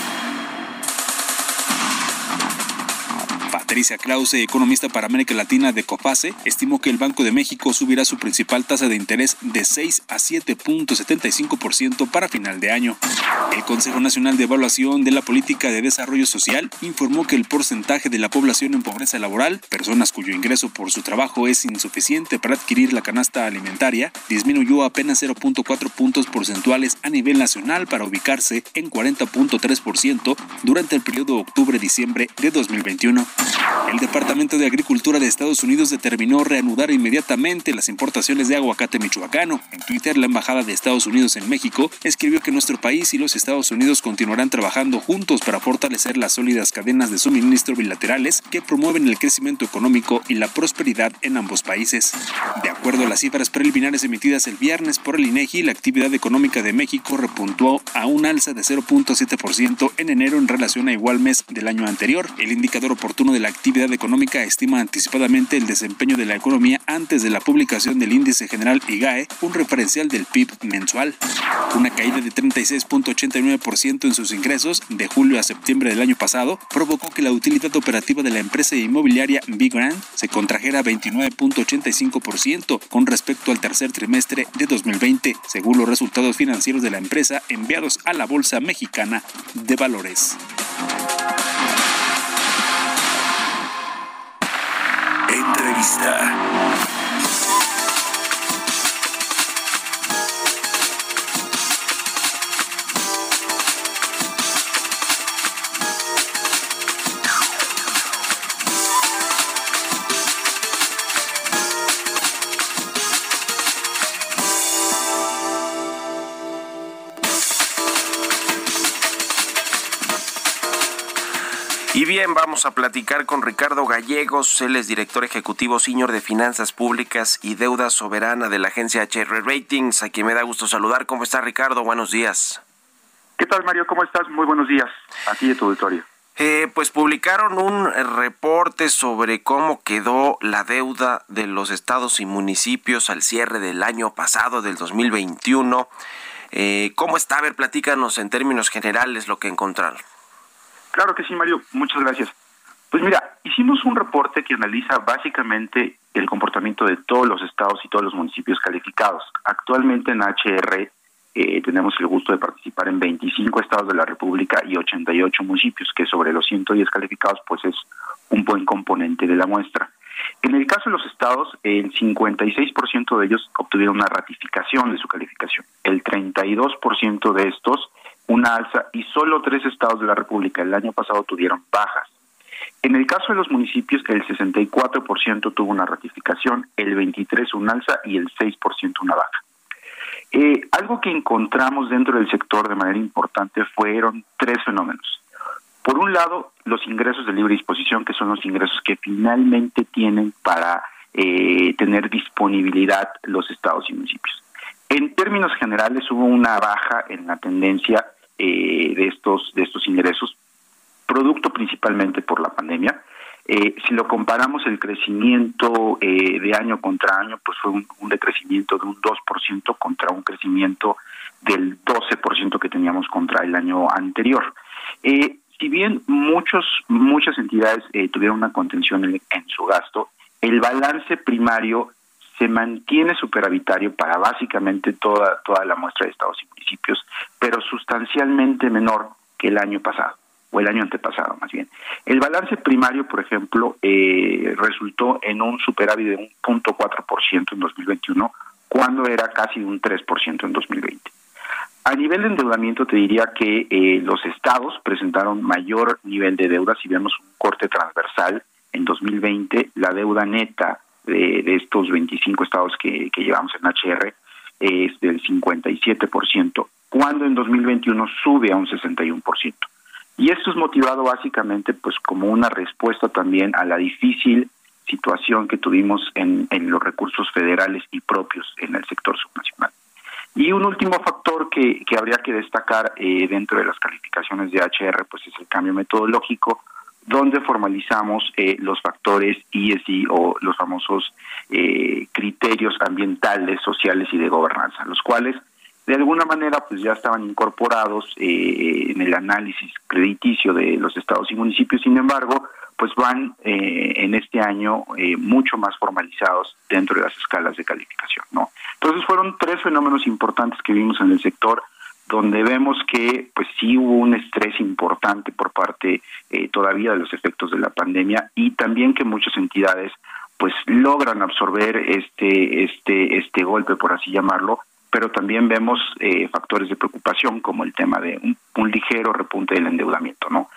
Patricia 3.65 3.97
Krause, 3.97 4.43
economista 4.43 4.89
para 4.89 5.07
América 5.07 5.33
Latina 5.33 5.71
de 5.71 5.83
COPACE, 5.83 6.35
estimó 6.45 6.79
que 6.79 6.91
el 6.91 6.99
Banco 6.99 7.23
de 7.23 7.31
México 7.31 7.73
subirá 7.73 8.05
su 8.05 8.17
principal 8.19 8.63
tasa 8.63 8.87
de 8.87 8.95
interés 8.95 9.37
de 9.41 9.65
6 9.65 10.03
a 10.07 10.17
7.75% 10.17 12.07
para 12.11 12.29
final 12.29 12.59
de 12.59 12.69
año. 12.69 12.95
El 13.55 13.63
Consejo 13.63 13.99
Nacional 13.99 14.37
de 14.37 14.43
Evaluación 14.43 15.03
de 15.03 15.09
la 15.09 15.23
Política 15.23 15.69
de 15.69 15.81
Desarrollo 15.81 16.27
Social 16.27 16.69
informó 16.83 17.25
que 17.25 17.35
el 17.35 17.45
porcentaje 17.45 18.09
de 18.09 18.19
la 18.19 18.29
población 18.29 18.75
en 18.75 18.83
pobreza 18.83 19.17
laboral, 19.17 19.59
personas 19.67 20.11
cuyo 20.11 20.35
ingreso 20.35 20.69
por 20.69 20.91
su 20.91 21.01
trabajo 21.01 21.47
es 21.47 21.65
insuficiente 21.65 22.37
para 22.37 22.53
adquirir 22.53 22.93
la 22.93 23.01
canasta 23.01 23.47
alimentaria, 23.47 24.13
disminuyó 24.29 24.83
apenas 24.83 25.23
0.4 25.23 25.89
puntos 25.89 26.27
porcentuales 26.27 26.97
a 27.01 27.09
nivel 27.09 27.39
nacional 27.39 27.87
para 27.87 28.05
ubicarse 28.05 28.63
en 28.75 28.91
40.3% 28.91 30.35
durante 30.61 30.95
el 30.95 31.01
periodo 31.01 31.37
octubre-diciembre 31.37 32.29
de 32.39 32.51
2021. 32.51 33.25
El 33.91 33.99
Departamento 33.99 34.57
de 34.57 34.65
Agricultura 34.65 35.19
de 35.19 35.27
Estados 35.27 35.63
Unidos 35.63 35.89
determinó 35.89 36.43
reanudar 36.43 36.91
inmediatamente 36.91 37.73
las 37.73 37.87
importaciones 37.87 38.47
de 38.47 38.55
aguacate 38.55 38.99
michoacano. 38.99 39.61
En 39.71 39.79
Twitter, 39.81 40.17
la 40.17 40.25
Embajada 40.25 40.63
de 40.63 40.73
Estados 40.73 41.07
Unidos 41.07 41.35
en 41.35 41.47
México 41.47 41.89
escribió 42.03 42.41
que 42.41 42.51
nuestro 42.51 42.79
país 42.79 43.13
y 43.13 43.17
los 43.17 43.35
Estados 43.35 43.71
Unidos 43.71 44.01
continuarán 44.01 44.49
trabajando 44.49 44.99
juntos 44.99 45.41
para 45.41 45.59
fortalecer 45.59 46.17
las 46.17 46.33
sólidas 46.33 46.71
cadenas 46.71 47.11
de 47.11 47.19
suministro 47.19 47.75
bilaterales 47.75 48.41
que 48.49 48.61
promueven 48.61 49.07
el 49.07 49.17
crecimiento 49.17 49.65
económico 49.65 50.21
y 50.27 50.35
la 50.35 50.47
prosperidad 50.47 51.13
en 51.21 51.37
ambos 51.37 51.63
países. 51.63 52.13
De 52.63 52.69
acuerdo 52.69 53.05
a 53.05 53.09
las 53.09 53.19
cifras 53.19 53.49
preliminares 53.49 54.03
emitidas 54.03 54.47
el 54.47 54.57
viernes 54.57 54.99
por 54.99 55.15
el 55.15 55.25
INEGI, 55.25 55.63
la 55.63 55.71
actividad 55.71 56.13
económica 56.13 56.61
de 56.61 56.73
México 56.73 57.17
repuntó 57.17 57.81
a 57.93 58.05
un 58.05 58.25
alza 58.25 58.53
de 58.53 58.61
0.7% 58.61 59.91
en 59.97 60.09
enero 60.09 60.37
en 60.37 60.47
relación 60.47 60.87
a 60.87 60.93
igual 60.93 61.19
mes 61.19 61.43
del 61.49 61.67
año 61.67 61.87
anterior. 61.87 62.27
El 62.37 62.51
indicador 62.51 62.91
oportuno 62.91 63.31
de 63.31 63.39
la 63.39 63.44
actividad 63.47 63.91
económica 63.93 64.43
estima 64.43 64.79
anticipadamente 64.79 65.57
el 65.57 65.67
desempeño 65.67 66.17
de 66.17 66.25
la 66.25 66.35
economía 66.35 66.81
antes 66.85 67.23
de 67.23 67.29
la 67.29 67.39
publicación 67.39 67.99
del 67.99 68.13
índice 68.13 68.47
general 68.47 68.81
IGAE, 68.87 69.27
un 69.41 69.53
referencial 69.53 70.07
del 70.07 70.25
PIB 70.25 70.49
mensual. 70.63 71.15
Una 71.75 71.89
caída 71.89 72.21
de 72.21 72.31
36.89% 72.31 74.05
en 74.05 74.13
sus 74.13 74.31
ingresos 74.31 74.83
de 74.89 75.07
julio 75.07 75.39
a 75.39 75.43
septiembre 75.43 75.89
del 75.89 76.01
año 76.01 76.15
pasado 76.15 76.59
provocó 76.69 77.09
que 77.09 77.21
la 77.21 77.31
utilidad 77.31 77.75
operativa 77.75 78.23
de 78.23 78.29
la 78.29 78.39
empresa 78.39 78.75
inmobiliaria 78.75 79.41
Big 79.47 79.73
Grand 79.73 80.01
se 80.15 80.27
contrajera 80.27 80.83
29.85% 80.83 82.79
con 82.89 83.05
respecto 83.05 83.51
al 83.51 83.59
tercer 83.59 83.91
trimestre 83.91 84.47
de 84.57 84.65
2020, 84.65 85.35
según 85.47 85.77
los 85.77 85.89
resultados 85.89 86.37
financieros 86.37 86.81
de 86.81 86.91
la 86.91 86.97
empresa 86.97 87.41
enviados 87.49 87.99
a 88.05 88.13
la 88.13 88.25
Bolsa 88.25 88.59
Mexicana 88.59 89.23
de 89.53 89.75
Valores. 89.75 90.35
Entrevista. 95.75 96.94
Vamos 122.33 122.65
a 122.65 122.71
platicar 122.71 123.25
con 123.25 123.43
Ricardo 123.43 123.85
Gallegos, 123.85 124.59
él 124.61 124.75
es 124.75 124.87
director 124.87 125.23
ejecutivo 125.23 125.79
senior 125.79 126.11
de 126.11 126.21
Finanzas 126.21 126.73
Públicas 126.73 127.39
y 127.43 127.53
Deuda 127.53 127.91
Soberana 127.91 128.49
de 128.49 128.57
la 128.57 128.69
agencia 128.69 129.03
HR 129.03 129.45
Ratings, 129.45 130.01
a 130.01 130.09
quien 130.09 130.25
me 130.25 130.33
da 130.33 130.41
gusto 130.41 130.67
saludar. 130.67 131.05
¿Cómo 131.05 131.23
está 131.23 131.41
Ricardo? 131.41 131.83
Buenos 131.83 132.09
días. 132.09 132.61
¿Qué 133.37 133.45
tal, 133.45 133.63
Mario? 133.63 133.85
¿Cómo 133.85 134.03
estás? 134.03 134.27
Muy 134.29 134.45
buenos 134.45 134.67
días. 134.67 134.87
Aquí 135.27 135.47
de 135.47 135.55
tu 135.55 135.65
auditorio. 135.65 136.03
Eh, 136.37 136.69
pues 136.73 136.89
publicaron 136.89 137.59
un 137.59 137.91
reporte 137.91 138.89
sobre 138.89 139.43
cómo 139.43 139.83
quedó 139.83 140.37
la 140.41 140.63
deuda 140.63 141.25
de 141.27 141.45
los 141.45 141.69
estados 141.69 142.19
y 142.19 142.25
municipios 142.25 143.09
al 143.09 143.21
cierre 143.21 143.59
del 143.59 143.83
año 143.83 144.15
pasado, 144.15 144.63
del 144.63 144.75
2021. 144.75 145.87
Eh, 146.51 146.91
¿Cómo 146.95 147.17
está? 147.17 147.37
A 147.37 147.41
ver, 147.41 147.55
platícanos 147.55 148.17
en 148.17 148.29
términos 148.29 148.69
generales 148.69 149.27
lo 149.27 149.37
que 149.37 149.47
encontraron. 149.47 150.01
Claro 150.95 151.13
que 151.13 151.25
sí, 151.25 151.35
Mario. 151.35 151.59
Muchas 151.73 152.01
gracias. 152.01 152.33
Pues 152.89 153.03
mira, 153.03 153.37
hicimos 153.43 153.83
un 153.83 153.97
reporte 153.97 154.45
que 154.45 154.53
analiza 154.53 154.99
básicamente 154.99 155.97
el 156.13 156.25
comportamiento 156.25 156.85
de 156.85 156.95
todos 157.05 157.27
los 157.27 157.41
estados 157.41 157.81
y 157.83 157.89
todos 157.89 158.05
los 158.05 158.13
municipios 158.13 158.57
calificados. 158.61 159.21
Actualmente 159.43 160.13
en 160.13 160.21
HR 160.21 160.89
eh, 161.35 161.61
tenemos 161.61 161.93
el 161.99 162.07
gusto 162.07 162.31
de 162.31 162.37
participar 162.37 162.87
en 162.87 162.99
25 162.99 163.59
estados 163.59 163.89
de 163.89 163.93
la 163.93 164.05
República 164.05 164.61
y 164.65 164.77
88 164.77 165.43
municipios, 165.43 165.91
que 165.93 166.05
sobre 166.05 166.31
los 166.31 166.45
110 166.45 166.89
calificados 166.89 167.41
pues 167.45 167.65
es 167.65 167.75
un 168.29 168.45
buen 168.45 168.63
componente 168.63 169.27
de 169.27 169.35
la 169.35 169.47
muestra. 169.47 169.89
En 170.43 170.55
el 170.55 170.65
caso 170.65 170.89
de 170.89 170.91
los 170.91 171.05
estados, 171.07 171.49
el 171.63 171.91
56% 171.91 173.19
de 173.19 173.25
ellos 173.25 173.51
obtuvieron 173.59 173.97
una 173.97 174.05
ratificación 174.05 174.93
de 174.93 174.97
su 174.97 175.09
calificación. 175.09 175.65
El 175.83 176.01
32% 176.01 177.33
de 177.33 177.49
estos 177.49 177.89
una 178.27 178.55
alza 178.55 178.87
y 178.93 179.03
solo 179.03 179.41
tres 179.41 179.65
estados 179.65 179.99
de 179.99 180.07
la 180.07 180.15
República 180.15 180.61
el 180.61 180.73
año 180.73 180.91
pasado 180.91 181.23
tuvieron 181.23 181.63
bajas. 181.71 182.09
En 182.81 182.95
el 182.95 183.05
caso 183.05 183.25
de 183.29 183.35
los 183.35 183.49
municipios, 183.49 184.03
el 184.07 184.23
64% 184.25 185.53
tuvo 185.53 185.71
una 185.71 185.85
ratificación, 185.85 186.67
el 186.77 186.95
23% 186.95 187.53
un 187.55 187.69
alza 187.69 187.99
y 188.03 188.17
el 188.17 188.29
6% 188.29 188.93
una 189.01 189.15
baja. 189.15 189.43
Eh, 190.31 190.61
algo 190.71 190.99
que 191.01 191.09
encontramos 191.09 191.89
dentro 191.89 192.17
del 192.17 192.29
sector 192.29 192.67
de 192.67 192.75
manera 192.75 192.99
importante 192.99 193.63
fueron 193.75 194.23
tres 194.37 194.57
fenómenos. 194.63 195.21
Por 195.81 195.97
un 195.97 196.13
lado, 196.13 196.51
los 196.65 196.85
ingresos 196.87 197.25
de 197.25 197.33
libre 197.33 197.53
disposición, 197.53 198.05
que 198.05 198.13
son 198.13 198.29
los 198.29 198.43
ingresos 198.45 198.81
que 198.83 198.95
finalmente 198.97 199.85
tienen 199.85 200.33
para 200.43 200.83
eh, 201.13 201.75
tener 201.77 202.09
disponibilidad 202.09 203.09
los 203.23 203.49
estados 203.49 203.89
y 203.89 203.93
municipios. 203.93 204.43
En 204.89 205.15
términos 205.15 205.51
generales, 205.59 206.09
hubo 206.11 206.25
una 206.25 206.59
baja 206.59 207.05
en 207.09 207.27
la 207.27 207.37
tendencia 207.37 208.05
eh, 208.37 208.93
de 208.95 209.07
estos 209.07 209.51
de 209.55 209.63
estos 209.63 209.87
ingresos, 209.87 210.35
producto 211.05 211.49
principalmente 211.51 212.21
por 212.21 212.41
la 212.41 212.49
pandemia. 212.49 213.01
Eh, 213.47 213.75
si 213.87 213.93
lo 213.93 214.07
comparamos 214.07 214.65
el 214.65 214.79
crecimiento 214.79 215.99
eh, 216.01 216.39
de 216.39 216.55
año 216.55 216.81
contra 216.81 217.19
año, 217.19 217.39
pues 217.45 217.57
fue 217.61 217.71
un, 217.71 217.87
un, 217.99 218.09
decrecimiento 218.09 218.77
de 218.77 218.87
un 218.87 218.95
2% 218.95 219.77
contra 219.77 220.09
un 220.11 220.23
crecimiento 220.23 220.97
del 221.41 221.77
12% 221.85 222.59
que 222.59 222.69
teníamos 222.69 223.07
contra 223.07 223.43
el 223.43 223.53
año 223.53 223.87
anterior. 223.91 224.43
Eh, 225.03 225.37
si 225.59 225.69
bien 225.69 226.01
muchos 226.07 226.65
muchas 226.87 227.37
entidades 227.37 227.83
tuvieron 228.11 228.37
una 228.37 228.51
contención 228.51 229.05
en, 229.05 229.21
en 229.29 229.47
su 229.47 229.63
gasto, 229.65 230.09
el 230.41 230.59
balance 230.59 231.15
primario 231.17 231.91
se 232.37 232.47
mantiene 232.47 233.15
superavitario 233.15 233.93
para 233.95 234.17
básicamente 234.17 234.93
toda, 234.93 235.41
toda 235.43 235.65
la 235.65 235.75
muestra 235.75 236.05
de 236.05 236.11
estados 236.11 236.37
y 236.43 236.47
municipios, 236.47 237.05
pero 237.39 237.61
sustancialmente 237.61 238.69
menor 238.69 239.09
que 239.37 239.47
el 239.47 239.57
año 239.57 239.79
pasado, 239.79 240.15
o 240.51 240.59
el 240.59 240.67
año 240.67 240.83
antepasado 240.83 241.37
más 241.39 241.51
bien. 241.51 241.67
El 242.05 242.19
balance 242.19 242.57
primario, 242.57 243.07
por 243.07 243.21
ejemplo, 243.21 243.77
eh, 243.81 244.53
resultó 244.57 245.19
en 245.21 245.41
un 245.41 245.59
superávit 245.59 246.07
de 246.07 246.15
un 246.15 246.29
0.4% 246.41 247.53
en 247.53 247.59
2021, 247.59 248.31
cuando 248.67 249.05
era 249.05 249.29
casi 249.29 249.61
un 249.61 249.79
3% 249.79 250.43
en 250.43 250.53
2020. 250.53 251.11
A 251.85 251.93
nivel 251.93 252.23
de 252.23 252.27
endeudamiento 252.29 252.85
te 252.85 252.95
diría 252.95 253.31
que 253.35 253.67
eh, 253.69 254.01
los 254.03 254.25
estados 254.25 254.73
presentaron 254.83 255.43
mayor 255.43 255.99
nivel 256.03 256.35
de 256.35 256.47
deuda, 256.47 256.75
si 256.81 256.89
vemos 256.89 257.13
un 257.19 257.27
corte 257.37 257.67
transversal, 257.67 258.43
en 258.73 258.83
2020 258.83 259.69
la 259.75 259.91
deuda 259.91 260.25
neta 260.25 260.79
de, 261.05 261.55
estos 261.55 261.89
25 261.89 262.43
estados 262.43 262.73
que, 262.79 263.09
que 263.11 263.23
llevamos 263.23 263.51
en 263.55 263.67
HR 263.67 264.13
es 264.59 264.99
del 264.99 265.21
57%, 265.21 266.67
cuando 266.89 267.25
en 267.25 267.35
2021 267.35 268.05
sube 268.23 268.51
a 268.51 268.55
un 268.55 268.67
61%. 268.67 269.53
Y 270.17 270.31
esto 270.31 270.51
es 270.51 270.55
motivado 270.55 271.03
básicamente 271.03 271.73
pues 271.73 271.99
como 271.99 272.27
una 272.27 272.49
respuesta 272.49 273.09
también 273.09 273.51
a 273.55 273.65
la 273.65 273.77
difícil 273.77 274.49
situación 274.87 275.47
que 275.47 275.57
tuvimos 275.57 276.11
en, 276.15 276.47
en 276.51 276.69
los 276.69 276.81
recursos 276.81 277.29
federales 277.33 277.83
y 277.91 277.99
propios 277.99 278.53
en 278.57 278.75
el 278.75 278.85
sector 278.85 279.17
subnacional. 279.17 279.71
Y 280.35 280.51
un 280.51 280.65
último 280.65 280.93
factor 281.01 281.49
que, 281.49 281.83
que 281.85 281.97
habría 281.97 282.17
que 282.17 282.33
destacar 282.33 282.93
eh, 282.97 283.27
dentro 283.27 283.57
de 283.57 283.65
las 283.65 283.79
calificaciones 283.79 284.51
de 284.51 284.59
HR 284.59 285.05
pues 285.09 285.25
es 285.27 285.33
el 285.39 285.47
cambio 285.47 285.73
metodológico, 285.73 286.61
donde 287.05 287.41
formalizamos 287.41 288.31
eh, 288.35 288.57
los 288.59 288.81
factores 288.81 289.37
ESG 289.51 290.09
o 290.09 290.35
los 290.41 290.57
famosos 290.57 291.13
eh, 291.49 292.07
criterios 292.11 292.75
ambientales, 292.79 293.61
sociales 293.61 294.07
y 294.11 294.17
de 294.17 294.29
gobernanza, 294.29 294.85
los 294.85 295.01
cuales 295.01 295.35
de 295.85 295.95
alguna 295.95 296.25
manera 296.25 296.65
pues 296.67 296.81
ya 296.81 296.93
estaban 296.93 297.23
incorporados 297.23 298.11
eh, 298.17 298.91
en 298.91 299.01
el 299.01 299.13
análisis 299.13 299.71
crediticio 299.87 300.53
de 300.53 300.77
los 300.77 300.97
estados 300.97 301.31
y 301.31 301.35
municipios, 301.35 301.81
sin 301.81 301.97
embargo, 301.97 302.47
pues 302.75 302.91
van 302.95 303.35
eh, 303.43 303.93
en 303.97 304.15
este 304.15 304.41
año 304.41 304.83
eh, 304.97 305.15
mucho 305.15 305.57
más 305.57 305.77
formalizados 305.77 306.57
dentro 306.67 306.95
de 306.95 307.03
las 307.03 307.17
escalas 307.17 307.55
de 307.55 307.63
calificación, 307.63 308.25
¿no? 308.31 308.49
Entonces 308.73 309.05
fueron 309.05 309.37
tres 309.39 309.61
fenómenos 309.61 310.07
importantes 310.07 310.59
que 310.61 310.73
vimos 310.73 310.99
en 310.99 311.11
el 311.11 311.19
sector 311.21 311.61
donde 312.07 312.43
vemos 312.43 312.77
que 312.87 313.29
pues 313.33 313.47
sí 313.59 313.77
hubo 313.77 313.93
un 313.93 314.13
estrés 314.13 314.59
importante 314.59 315.31
por 315.31 315.51
parte 315.51 316.01
todavía 316.51 316.91
de 316.91 316.99
los 316.99 317.13
efectos 317.13 317.51
de 317.51 317.59
la 317.59 317.69
pandemia 317.69 318.31
y 318.35 318.51
también 318.51 318.93
que 318.93 319.03
muchas 319.03 319.35
entidades 319.37 319.91
pues 320.37 320.53
logran 320.65 321.21
absorber 321.21 321.77
este 321.77 322.63
este 322.63 323.17
este 323.17 323.43
golpe 323.43 323.75
por 323.75 323.93
así 323.93 324.11
llamarlo 324.11 324.59
pero 324.95 325.11
también 325.11 325.49
vemos 325.49 325.77
eh, 325.99 326.29
factores 326.29 326.69
de 326.69 326.77
preocupación 326.77 327.41
como 327.41 327.65
el 327.65 327.73
tema 327.73 327.99
de 327.99 328.17
un, 328.55 328.71
ligero 328.71 329.11
repunte 329.11 329.53
del 329.53 329.67
endeudamiento, 329.67 330.29
¿no? 330.29 330.49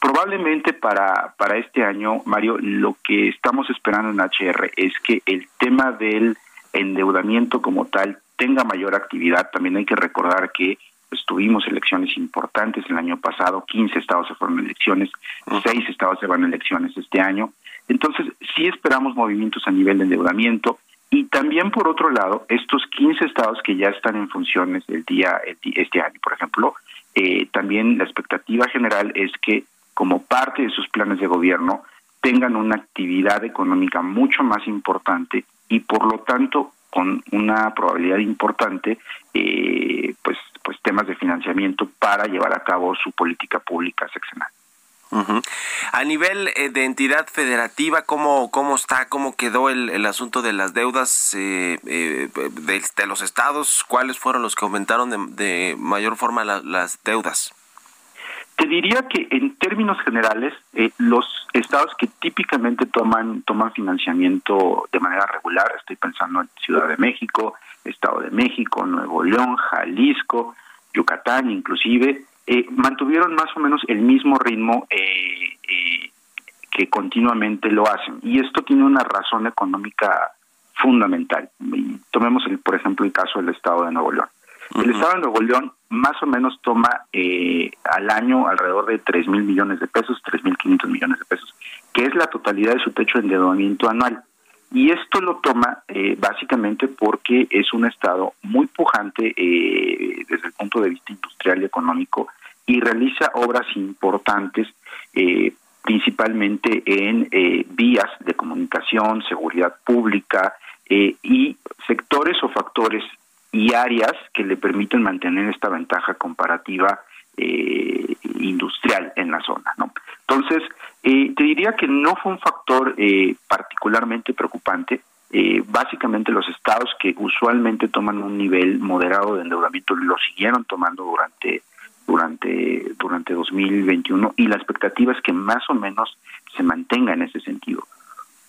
Probablemente 0.00 0.72
para, 0.72 1.32
para 1.38 1.58
este 1.58 1.84
año, 1.84 2.20
Mario, 2.24 2.58
lo 2.58 2.96
que 3.04 3.28
estamos 3.28 3.70
esperando 3.70 4.10
en 4.10 4.18
HR 4.18 4.72
es 4.74 4.94
que 4.98 5.22
el 5.26 5.46
tema 5.58 5.92
del 5.92 6.36
endeudamiento 6.72 7.62
como 7.62 7.86
tal 7.86 8.18
tenga 8.36 8.64
mayor 8.64 8.96
actividad. 8.96 9.48
También 9.52 9.76
hay 9.76 9.84
que 9.84 9.94
recordar 9.94 10.50
que 10.50 10.76
pues, 11.14 11.26
tuvimos 11.26 11.64
elecciones 11.68 12.16
importantes 12.16 12.84
el 12.88 12.98
año 12.98 13.16
pasado, 13.20 13.64
15 13.68 14.00
estados 14.00 14.26
se 14.26 14.34
fueron 14.34 14.58
a 14.58 14.62
elecciones, 14.62 15.10
6 15.46 15.88
estados 15.88 16.18
se 16.18 16.26
van 16.26 16.42
a 16.42 16.48
elecciones 16.48 16.96
este 16.96 17.20
año. 17.20 17.52
Entonces, 17.86 18.26
sí 18.56 18.66
esperamos 18.66 19.14
movimientos 19.14 19.62
a 19.66 19.70
nivel 19.70 19.98
de 19.98 20.04
endeudamiento. 20.04 20.80
Y 21.10 21.26
también, 21.26 21.70
por 21.70 21.86
otro 21.86 22.10
lado, 22.10 22.46
estos 22.48 22.84
15 22.88 23.26
estados 23.26 23.60
que 23.62 23.76
ya 23.76 23.90
están 23.90 24.16
en 24.16 24.28
funciones 24.28 24.82
el 24.88 25.04
día 25.04 25.40
este 25.62 26.00
año, 26.00 26.18
por 26.20 26.32
ejemplo, 26.32 26.74
eh, 27.14 27.46
también 27.52 27.96
la 27.96 28.02
expectativa 28.02 28.66
general 28.66 29.12
es 29.14 29.30
que 29.40 29.62
como 29.94 30.20
parte 30.24 30.62
de 30.62 30.70
sus 30.70 30.88
planes 30.88 31.20
de 31.20 31.28
gobierno 31.28 31.84
tengan 32.20 32.56
una 32.56 32.74
actividad 32.74 33.44
económica 33.44 34.02
mucho 34.02 34.42
más 34.42 34.66
importante 34.66 35.44
y 35.68 35.78
por 35.78 36.10
lo 36.10 36.18
tanto 36.24 36.72
con 36.90 37.22
una 37.30 37.72
probabilidad 37.72 38.18
importante 38.18 38.98
eh, 39.32 40.14
pues 40.22 40.38
pues 40.64 40.80
temas 40.82 41.06
de 41.06 41.14
financiamiento 41.14 41.88
para 41.98 42.24
llevar 42.26 42.54
a 42.54 42.64
cabo 42.64 42.94
su 42.96 43.12
política 43.12 43.60
pública 43.60 44.08
seccional. 44.08 44.48
A 45.92 46.02
nivel 46.02 46.48
eh, 46.56 46.70
de 46.70 46.84
entidad 46.84 47.28
federativa, 47.28 48.02
¿cómo, 48.02 48.50
cómo 48.50 48.74
está, 48.74 49.08
cómo 49.08 49.36
quedó 49.36 49.70
el, 49.70 50.04
asunto 50.06 50.42
de 50.42 50.52
las 50.52 50.74
deudas 50.74 51.34
eh, 51.34 51.78
eh, 51.86 52.28
de, 52.34 53.06
los 53.06 53.22
estados? 53.22 53.84
¿Cuáles 53.86 54.18
fueron 54.18 54.42
los 54.42 54.56
que 54.56 54.64
aumentaron 54.64 55.36
de, 55.36 55.76
mayor 55.78 56.16
forma 56.16 56.44
las 56.44 57.02
deudas? 57.04 57.54
Te 58.56 58.66
diría 58.66 59.06
que 59.08 59.28
en 59.30 59.56
términos 59.56 60.00
generales, 60.04 60.52
los 60.98 61.46
estados 61.52 61.92
que 61.96 62.06
típicamente 62.06 62.86
toman, 62.86 63.42
toman 63.42 63.72
financiamiento 63.72 64.88
de 64.92 65.00
manera 65.00 65.26
regular, 65.26 65.74
estoy 65.78 65.96
pensando 65.96 66.40
en 66.40 66.48
Ciudad 66.60 66.88
de 66.88 66.96
México, 66.96 67.54
Estado 67.84 68.20
de 68.20 68.30
México, 68.30 68.84
Nuevo 68.86 69.22
León, 69.22 69.56
Jalisco, 69.56 70.54
Yucatán 70.94 71.50
inclusive, 71.50 72.24
eh, 72.46 72.66
mantuvieron 72.70 73.34
más 73.34 73.56
o 73.56 73.60
menos 73.60 73.82
el 73.88 74.00
mismo 74.00 74.38
ritmo 74.38 74.86
eh, 74.90 75.56
eh, 75.66 76.10
que 76.70 76.88
continuamente 76.88 77.70
lo 77.70 77.88
hacen. 77.88 78.18
Y 78.22 78.38
esto 78.38 78.62
tiene 78.62 78.84
una 78.84 79.02
razón 79.02 79.46
económica 79.46 80.32
fundamental. 80.74 81.48
tomemos, 82.10 82.44
el, 82.46 82.58
por 82.58 82.74
ejemplo, 82.74 83.06
el 83.06 83.12
caso 83.12 83.40
del 83.40 83.54
Estado 83.54 83.84
de 83.84 83.92
Nuevo 83.92 84.12
León. 84.12 84.28
El 84.74 84.90
Estado 84.90 85.14
de 85.14 85.20
Nuevo 85.20 85.40
León 85.40 85.72
más 85.90 86.20
o 86.22 86.26
menos 86.26 86.58
toma 86.62 86.88
al 87.84 88.10
año 88.10 88.48
alrededor 88.48 88.86
de 88.86 88.98
3 88.98 89.28
mil 89.28 89.44
millones 89.44 89.78
de 89.78 89.86
pesos, 89.86 90.20
3 90.24 90.42
mil 90.42 90.56
500 90.56 90.90
millones 90.90 91.18
de 91.20 91.24
pesos, 91.26 91.54
que 91.92 92.04
es 92.04 92.14
la 92.14 92.26
totalidad 92.26 92.74
de 92.74 92.82
su 92.82 92.90
techo 92.90 93.18
de 93.18 93.24
endeudamiento 93.24 93.88
anual. 93.88 94.22
Y 94.74 94.90
esto 94.90 95.20
lo 95.20 95.36
toma 95.36 95.84
básicamente 96.18 96.88
porque 96.88 97.46
es 97.48 97.72
un 97.72 97.86
Estado 97.86 98.34
muy 98.42 98.66
pujante 98.66 99.32
desde 99.36 100.46
el 100.48 100.52
punto 100.52 100.80
de 100.80 100.90
vista 100.90 101.12
industrial 101.12 101.62
y 101.62 101.64
económico 101.64 102.28
y 102.66 102.80
realiza 102.80 103.30
obras 103.34 103.66
importantes, 103.76 104.68
eh, 105.12 105.52
principalmente 105.82 106.82
en 106.86 107.28
eh, 107.30 107.66
vías 107.68 108.10
de 108.20 108.34
comunicación, 108.34 109.22
seguridad 109.22 109.74
pública 109.84 110.54
eh, 110.88 111.16
y 111.22 111.56
sectores 111.86 112.42
o 112.42 112.48
factores 112.48 113.04
y 113.52 113.74
áreas 113.74 114.12
que 114.32 114.44
le 114.44 114.56
permiten 114.56 115.02
mantener 115.02 115.50
esta 115.50 115.68
ventaja 115.68 116.14
comparativa 116.14 117.00
industrial 117.36 119.12
en 119.16 119.30
la 119.30 119.40
zona. 119.40 119.72
¿no? 119.76 119.92
Entonces, 120.28 120.62
te 121.02 121.42
diría 121.42 121.74
que 121.76 121.86
no 121.86 122.16
fue 122.16 122.32
un 122.32 122.38
factor 122.38 122.94
particularmente 123.48 124.32
preocupante. 124.32 125.00
básicamente 125.66 126.32
los 126.32 126.48
estados 126.48 126.90
que 127.00 127.14
usualmente 127.18 127.88
toman 127.88 128.22
un 128.22 128.38
nivel 128.38 128.78
moderado 128.78 129.36
de 129.36 129.42
endeudamiento 129.42 129.94
lo 129.96 130.16
siguieron 130.18 130.64
tomando 130.64 131.04
durante 131.04 131.62
durante, 132.06 132.92
durante 132.98 133.34
2021 133.34 134.34
y 134.36 134.46
la 134.46 134.56
expectativa 134.56 135.12
es 135.12 135.20
que 135.22 135.32
más 135.32 135.68
o 135.68 135.74
menos 135.74 136.16
se 136.56 136.62
mantenga 136.62 137.14
en 137.14 137.22
ese 137.22 137.40
sentido. 137.40 137.86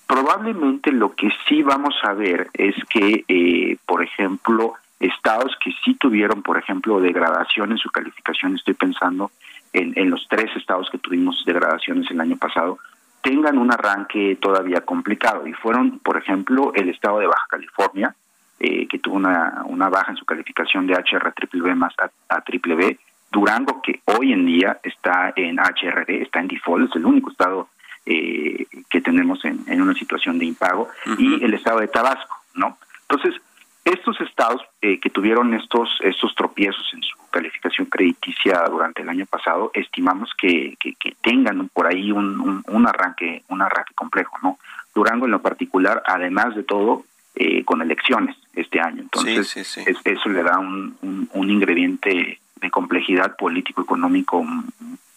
Probablemente 0.08 0.92
lo 0.92 1.16
que 1.16 1.30
sí 1.48 1.64
vamos 1.64 1.96
a 2.04 2.14
ver 2.14 2.50
es 2.54 2.76
que, 2.90 3.26
eh, 3.28 3.78
por 3.86 4.04
ejemplo, 4.04 4.76
estados 5.00 5.56
que 5.64 5.72
sí 5.84 5.96
tuvieron, 5.96 6.42
por 6.42 6.58
ejemplo, 6.58 7.00
degradación 7.00 7.72
en 7.72 7.78
su 7.78 7.90
calificación, 7.90 8.56
estoy 8.56 8.74
pensando 8.74 9.32
en, 9.74 9.94
en 9.96 10.10
los 10.10 10.28
tres 10.30 10.56
estados 10.56 10.90
que 10.90 10.98
tuvimos 10.98 11.44
degradaciones 11.46 12.10
el 12.12 12.22
año 12.22 12.38
pasado, 12.38 12.80
tengan 13.22 13.58
un 13.58 13.74
arranque 13.74 14.38
todavía 14.40 14.82
complicado. 14.82 15.48
Y 15.48 15.54
fueron, 15.54 16.00
por 16.00 16.18
ejemplo, 16.18 16.72
el 16.76 16.90
estado 16.90 17.20
de 17.20 17.28
Baja 17.28 17.46
California, 17.50 18.16
eh, 18.60 18.88
que 18.88 19.00
tuvo 19.00 19.16
una, 19.16 19.64
una 19.66 19.90
baja 19.90 20.12
en 20.12 20.18
su 20.18 20.26
calificación 20.26 20.88
de 20.88 20.94
HR 20.94 21.34
triple 21.34 21.62
B 21.62 21.76
más 21.76 21.94
a, 22.00 22.10
a 22.34 22.42
triple 22.42 22.76
B, 22.76 23.00
Durango, 23.32 23.82
que 23.82 24.00
hoy 24.06 24.32
en 24.32 24.46
día 24.46 24.80
está 24.82 25.34
en 25.36 25.58
HRD, 25.58 26.22
está 26.22 26.40
en 26.40 26.48
default, 26.48 26.90
es 26.90 26.96
el 26.96 27.06
único 27.06 27.32
estado 27.32 27.68
eh, 28.06 28.66
que 28.90 29.02
tenemos 29.02 29.44
en, 29.44 29.82
una 29.82 29.94
situación 29.94 30.40
de 30.40 30.46
impago, 30.46 30.88
y 31.18 31.44
el 31.44 31.54
estado 31.54 31.80
de 31.80 31.90
Tabasco, 31.90 32.38
¿no? 32.54 32.78
Entonces, 33.10 33.42
estos 33.86 34.20
estados 34.22 34.62
eh, 34.82 35.00
que 35.00 35.10
tuvieron 35.10 35.54
estos 35.54 35.90
estos 36.02 36.34
tropiezos 36.36 36.86
en 36.94 37.04
su 37.04 37.16
calificación 37.30 37.88
crediticia 37.88 38.64
durante 38.70 39.04
el 39.04 39.10
año 39.10 39.26
pasado, 39.26 39.72
estimamos 39.74 40.32
que, 40.38 40.76
que, 40.80 40.96
tengan 41.22 41.70
por 41.70 41.88
ahí 41.88 42.12
un, 42.12 42.64
un, 42.68 42.88
arranque 42.88 43.44
un 43.50 43.62
arranque 43.62 43.94
complejo, 43.94 44.38
¿no? 44.42 44.58
Durango 44.94 45.26
en 45.26 45.32
lo 45.32 45.42
particular, 45.42 46.02
además 46.06 46.56
de 46.56 46.64
todo, 46.64 47.04
eh, 47.36 47.64
con 47.64 47.82
elecciones 47.82 48.36
este 48.54 48.80
año, 48.80 49.02
entonces 49.02 49.78
eso 50.06 50.30
le 50.30 50.44
da 50.44 50.58
un, 50.58 50.98
un 51.34 51.50
ingrediente 51.50 52.40
de 52.56 52.72
complejidad 52.72 53.36
político-económico 53.36 54.46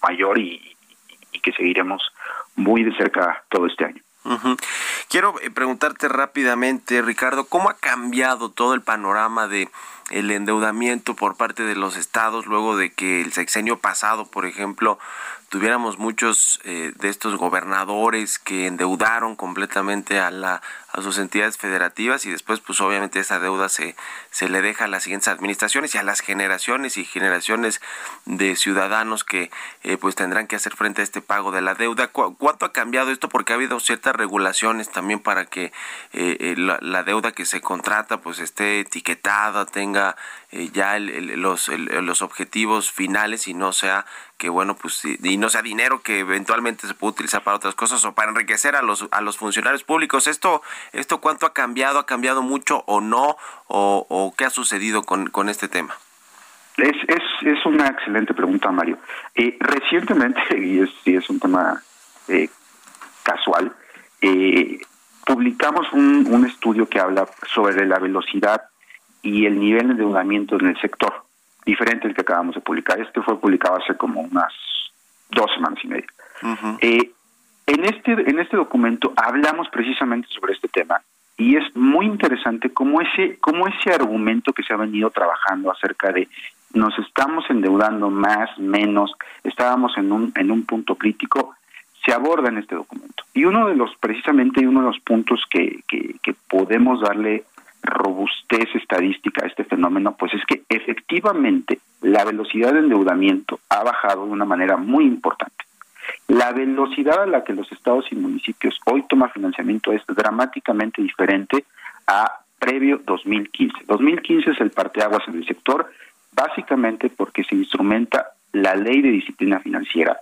mayor 0.02 0.38
y, 0.38 0.60
que 1.40 1.52
seguiremos 1.52 2.02
muy 2.56 2.82
de 2.82 2.92
cerca 2.96 3.44
todo 3.48 3.66
este 3.66 3.84
año. 3.84 4.02
Quiero 5.08 5.34
eh, 5.40 5.50
preguntarte 5.50 6.08
rápidamente, 6.08 7.02
Ricardo, 7.02 7.46
¿cómo 7.46 7.70
ha 7.70 7.74
cambiado 7.74 8.50
todo 8.50 8.74
el 8.74 8.82
panorama 8.82 9.48
de 9.48 9.68
el 10.10 10.30
endeudamiento 10.30 11.14
por 11.14 11.36
parte 11.36 11.64
de 11.64 11.74
los 11.74 11.96
estados 11.96 12.46
luego 12.46 12.76
de 12.76 12.92
que 12.92 13.20
el 13.20 13.32
sexenio 13.32 13.78
pasado, 13.78 14.26
por 14.26 14.46
ejemplo, 14.46 14.98
tuviéramos 15.48 15.98
muchos 15.98 16.60
eh, 16.64 16.92
de 16.96 17.08
estos 17.08 17.36
gobernadores 17.36 18.38
que 18.38 18.66
endeudaron 18.66 19.36
completamente 19.36 20.18
a 20.18 20.30
la 20.30 20.62
a 20.90 21.02
sus 21.02 21.18
entidades 21.18 21.58
federativas 21.58 22.24
y 22.24 22.30
después 22.30 22.60
pues 22.60 22.80
obviamente 22.80 23.20
esa 23.20 23.38
deuda 23.38 23.68
se, 23.68 23.94
se 24.30 24.48
le 24.48 24.62
deja 24.62 24.86
a 24.86 24.88
las 24.88 25.02
siguientes 25.02 25.28
administraciones 25.28 25.94
y 25.94 25.98
a 25.98 26.02
las 26.02 26.20
generaciones 26.20 26.96
y 26.96 27.04
generaciones 27.04 27.80
de 28.24 28.56
ciudadanos 28.56 29.22
que 29.22 29.50
eh, 29.82 29.98
pues 29.98 30.14
tendrán 30.14 30.46
que 30.46 30.56
hacer 30.56 30.74
frente 30.74 31.02
a 31.02 31.04
este 31.04 31.20
pago 31.20 31.52
de 31.52 31.60
la 31.60 31.74
deuda. 31.74 32.08
¿Cuánto 32.08 32.64
ha 32.64 32.72
cambiado 32.72 33.10
esto? 33.10 33.28
Porque 33.28 33.52
ha 33.52 33.56
habido 33.56 33.80
ciertas 33.80 34.16
regulaciones 34.16 34.90
también 34.90 35.20
para 35.20 35.44
que 35.44 35.66
eh, 36.12 36.36
eh, 36.40 36.54
la, 36.56 37.02
deuda 37.02 37.32
que 37.32 37.44
se 37.44 37.60
contrata 37.60 38.18
pues 38.18 38.38
esté 38.38 38.80
etiquetada, 38.80 39.66
tenga 39.66 40.16
ya 40.72 40.98
los, 40.98 41.68
los 41.68 42.22
objetivos 42.22 42.90
finales 42.90 43.46
y 43.48 43.54
no 43.54 43.72
sea 43.72 44.06
que 44.38 44.48
bueno 44.48 44.76
pues 44.76 45.04
y 45.04 45.36
no 45.36 45.50
sea 45.50 45.62
dinero 45.62 46.00
que 46.00 46.20
eventualmente 46.20 46.86
se 46.86 46.94
puede 46.94 47.10
utilizar 47.10 47.42
para 47.42 47.56
otras 47.56 47.74
cosas 47.74 48.04
o 48.04 48.14
para 48.14 48.30
enriquecer 48.30 48.76
a 48.76 48.82
los 48.82 49.06
a 49.10 49.20
los 49.20 49.36
funcionarios 49.36 49.82
públicos 49.82 50.28
esto 50.28 50.62
esto 50.92 51.20
cuánto 51.20 51.46
ha 51.46 51.52
cambiado 51.52 51.98
ha 51.98 52.06
cambiado 52.06 52.42
mucho 52.42 52.84
o 52.86 53.00
no 53.00 53.36
o, 53.66 54.34
qué 54.36 54.44
ha 54.44 54.50
sucedido 54.50 55.02
con, 55.02 55.28
con 55.30 55.48
este 55.48 55.68
tema 55.68 55.94
es, 56.76 56.96
es, 57.08 57.22
es 57.42 57.66
una 57.66 57.88
excelente 57.88 58.34
pregunta 58.34 58.70
Mario. 58.70 58.98
Eh, 59.34 59.56
recientemente 59.60 60.40
y 60.58 60.80
es, 60.80 60.90
es 61.04 61.28
un 61.28 61.40
tema 61.40 61.82
eh, 62.28 62.48
casual 63.22 63.74
eh, 64.20 64.80
publicamos 65.24 65.92
un, 65.92 66.26
un 66.30 66.46
estudio 66.46 66.88
que 66.88 66.98
habla 66.98 67.28
sobre 67.52 67.86
la 67.86 67.98
velocidad 67.98 68.62
y 69.22 69.46
el 69.46 69.58
nivel 69.58 69.88
de 69.88 69.92
endeudamiento 69.92 70.56
en 70.56 70.68
el 70.68 70.80
sector 70.80 71.24
diferente 71.64 72.08
al 72.08 72.14
que 72.14 72.22
acabamos 72.22 72.54
de 72.54 72.62
publicar. 72.62 72.98
Este 73.00 73.20
fue 73.22 73.38
publicado 73.38 73.76
hace 73.76 73.96
como 73.96 74.22
unas 74.22 74.52
dos 75.30 75.50
semanas 75.54 75.78
y 75.84 75.88
media. 75.88 76.06
Eh, 76.80 77.10
en 77.68 77.84
este 77.84 78.12
en 78.12 78.38
este 78.38 78.56
documento 78.56 79.12
hablamos 79.14 79.68
precisamente 79.68 80.26
sobre 80.28 80.54
este 80.54 80.68
tema 80.68 81.00
y 81.36 81.56
es 81.56 81.76
muy 81.76 82.06
interesante 82.06 82.70
cómo 82.70 83.00
ese 83.02 83.36
cómo 83.40 83.68
ese 83.68 83.92
argumento 83.92 84.52
que 84.52 84.62
se 84.62 84.72
ha 84.72 84.78
venido 84.78 85.10
trabajando 85.10 85.70
acerca 85.70 86.10
de 86.10 86.28
nos 86.72 86.98
estamos 86.98 87.44
endeudando 87.50 88.08
más 88.10 88.58
menos 88.58 89.12
estábamos 89.44 89.96
en 89.98 90.12
un 90.12 90.32
en 90.34 90.50
un 90.50 90.64
punto 90.64 90.94
crítico 90.94 91.54
se 92.06 92.12
aborda 92.12 92.48
en 92.48 92.56
este 92.56 92.74
documento 92.74 93.24
y 93.34 93.44
uno 93.44 93.68
de 93.68 93.74
los 93.74 93.94
precisamente 94.00 94.66
uno 94.66 94.80
de 94.80 94.86
los 94.86 95.00
puntos 95.00 95.44
que, 95.50 95.80
que, 95.86 96.16
que 96.22 96.34
podemos 96.48 97.02
darle 97.02 97.44
robustez 97.82 98.74
estadística 98.74 99.44
a 99.44 99.48
este 99.48 99.62
fenómeno, 99.62 100.16
pues 100.18 100.34
es 100.34 100.44
que 100.46 100.62
efectivamente 100.68 101.78
la 102.02 102.24
velocidad 102.24 102.72
de 102.72 102.80
endeudamiento 102.80 103.60
ha 103.68 103.84
bajado 103.84 104.26
de 104.26 104.32
una 104.32 104.44
manera 104.44 104.76
muy 104.76 105.04
importante. 105.04 105.67
La 106.28 106.52
velocidad 106.52 107.22
a 107.22 107.26
la 107.26 107.44
que 107.44 107.52
los 107.52 107.70
estados 107.72 108.06
y 108.10 108.14
municipios 108.14 108.78
hoy 108.84 109.04
toman 109.08 109.30
financiamiento 109.30 109.92
es 109.92 110.02
dramáticamente 110.06 111.02
diferente 111.02 111.64
a 112.06 112.40
previo 112.58 113.00
2015. 113.04 113.84
2015 113.86 114.50
es 114.50 114.60
el 114.60 114.70
parteaguas 114.70 115.26
en 115.28 115.36
el 115.36 115.46
sector, 115.46 115.90
básicamente 116.32 117.08
porque 117.08 117.44
se 117.44 117.54
instrumenta 117.54 118.28
la 118.52 118.74
ley 118.74 119.02
de 119.02 119.10
disciplina 119.10 119.60
financiera, 119.60 120.18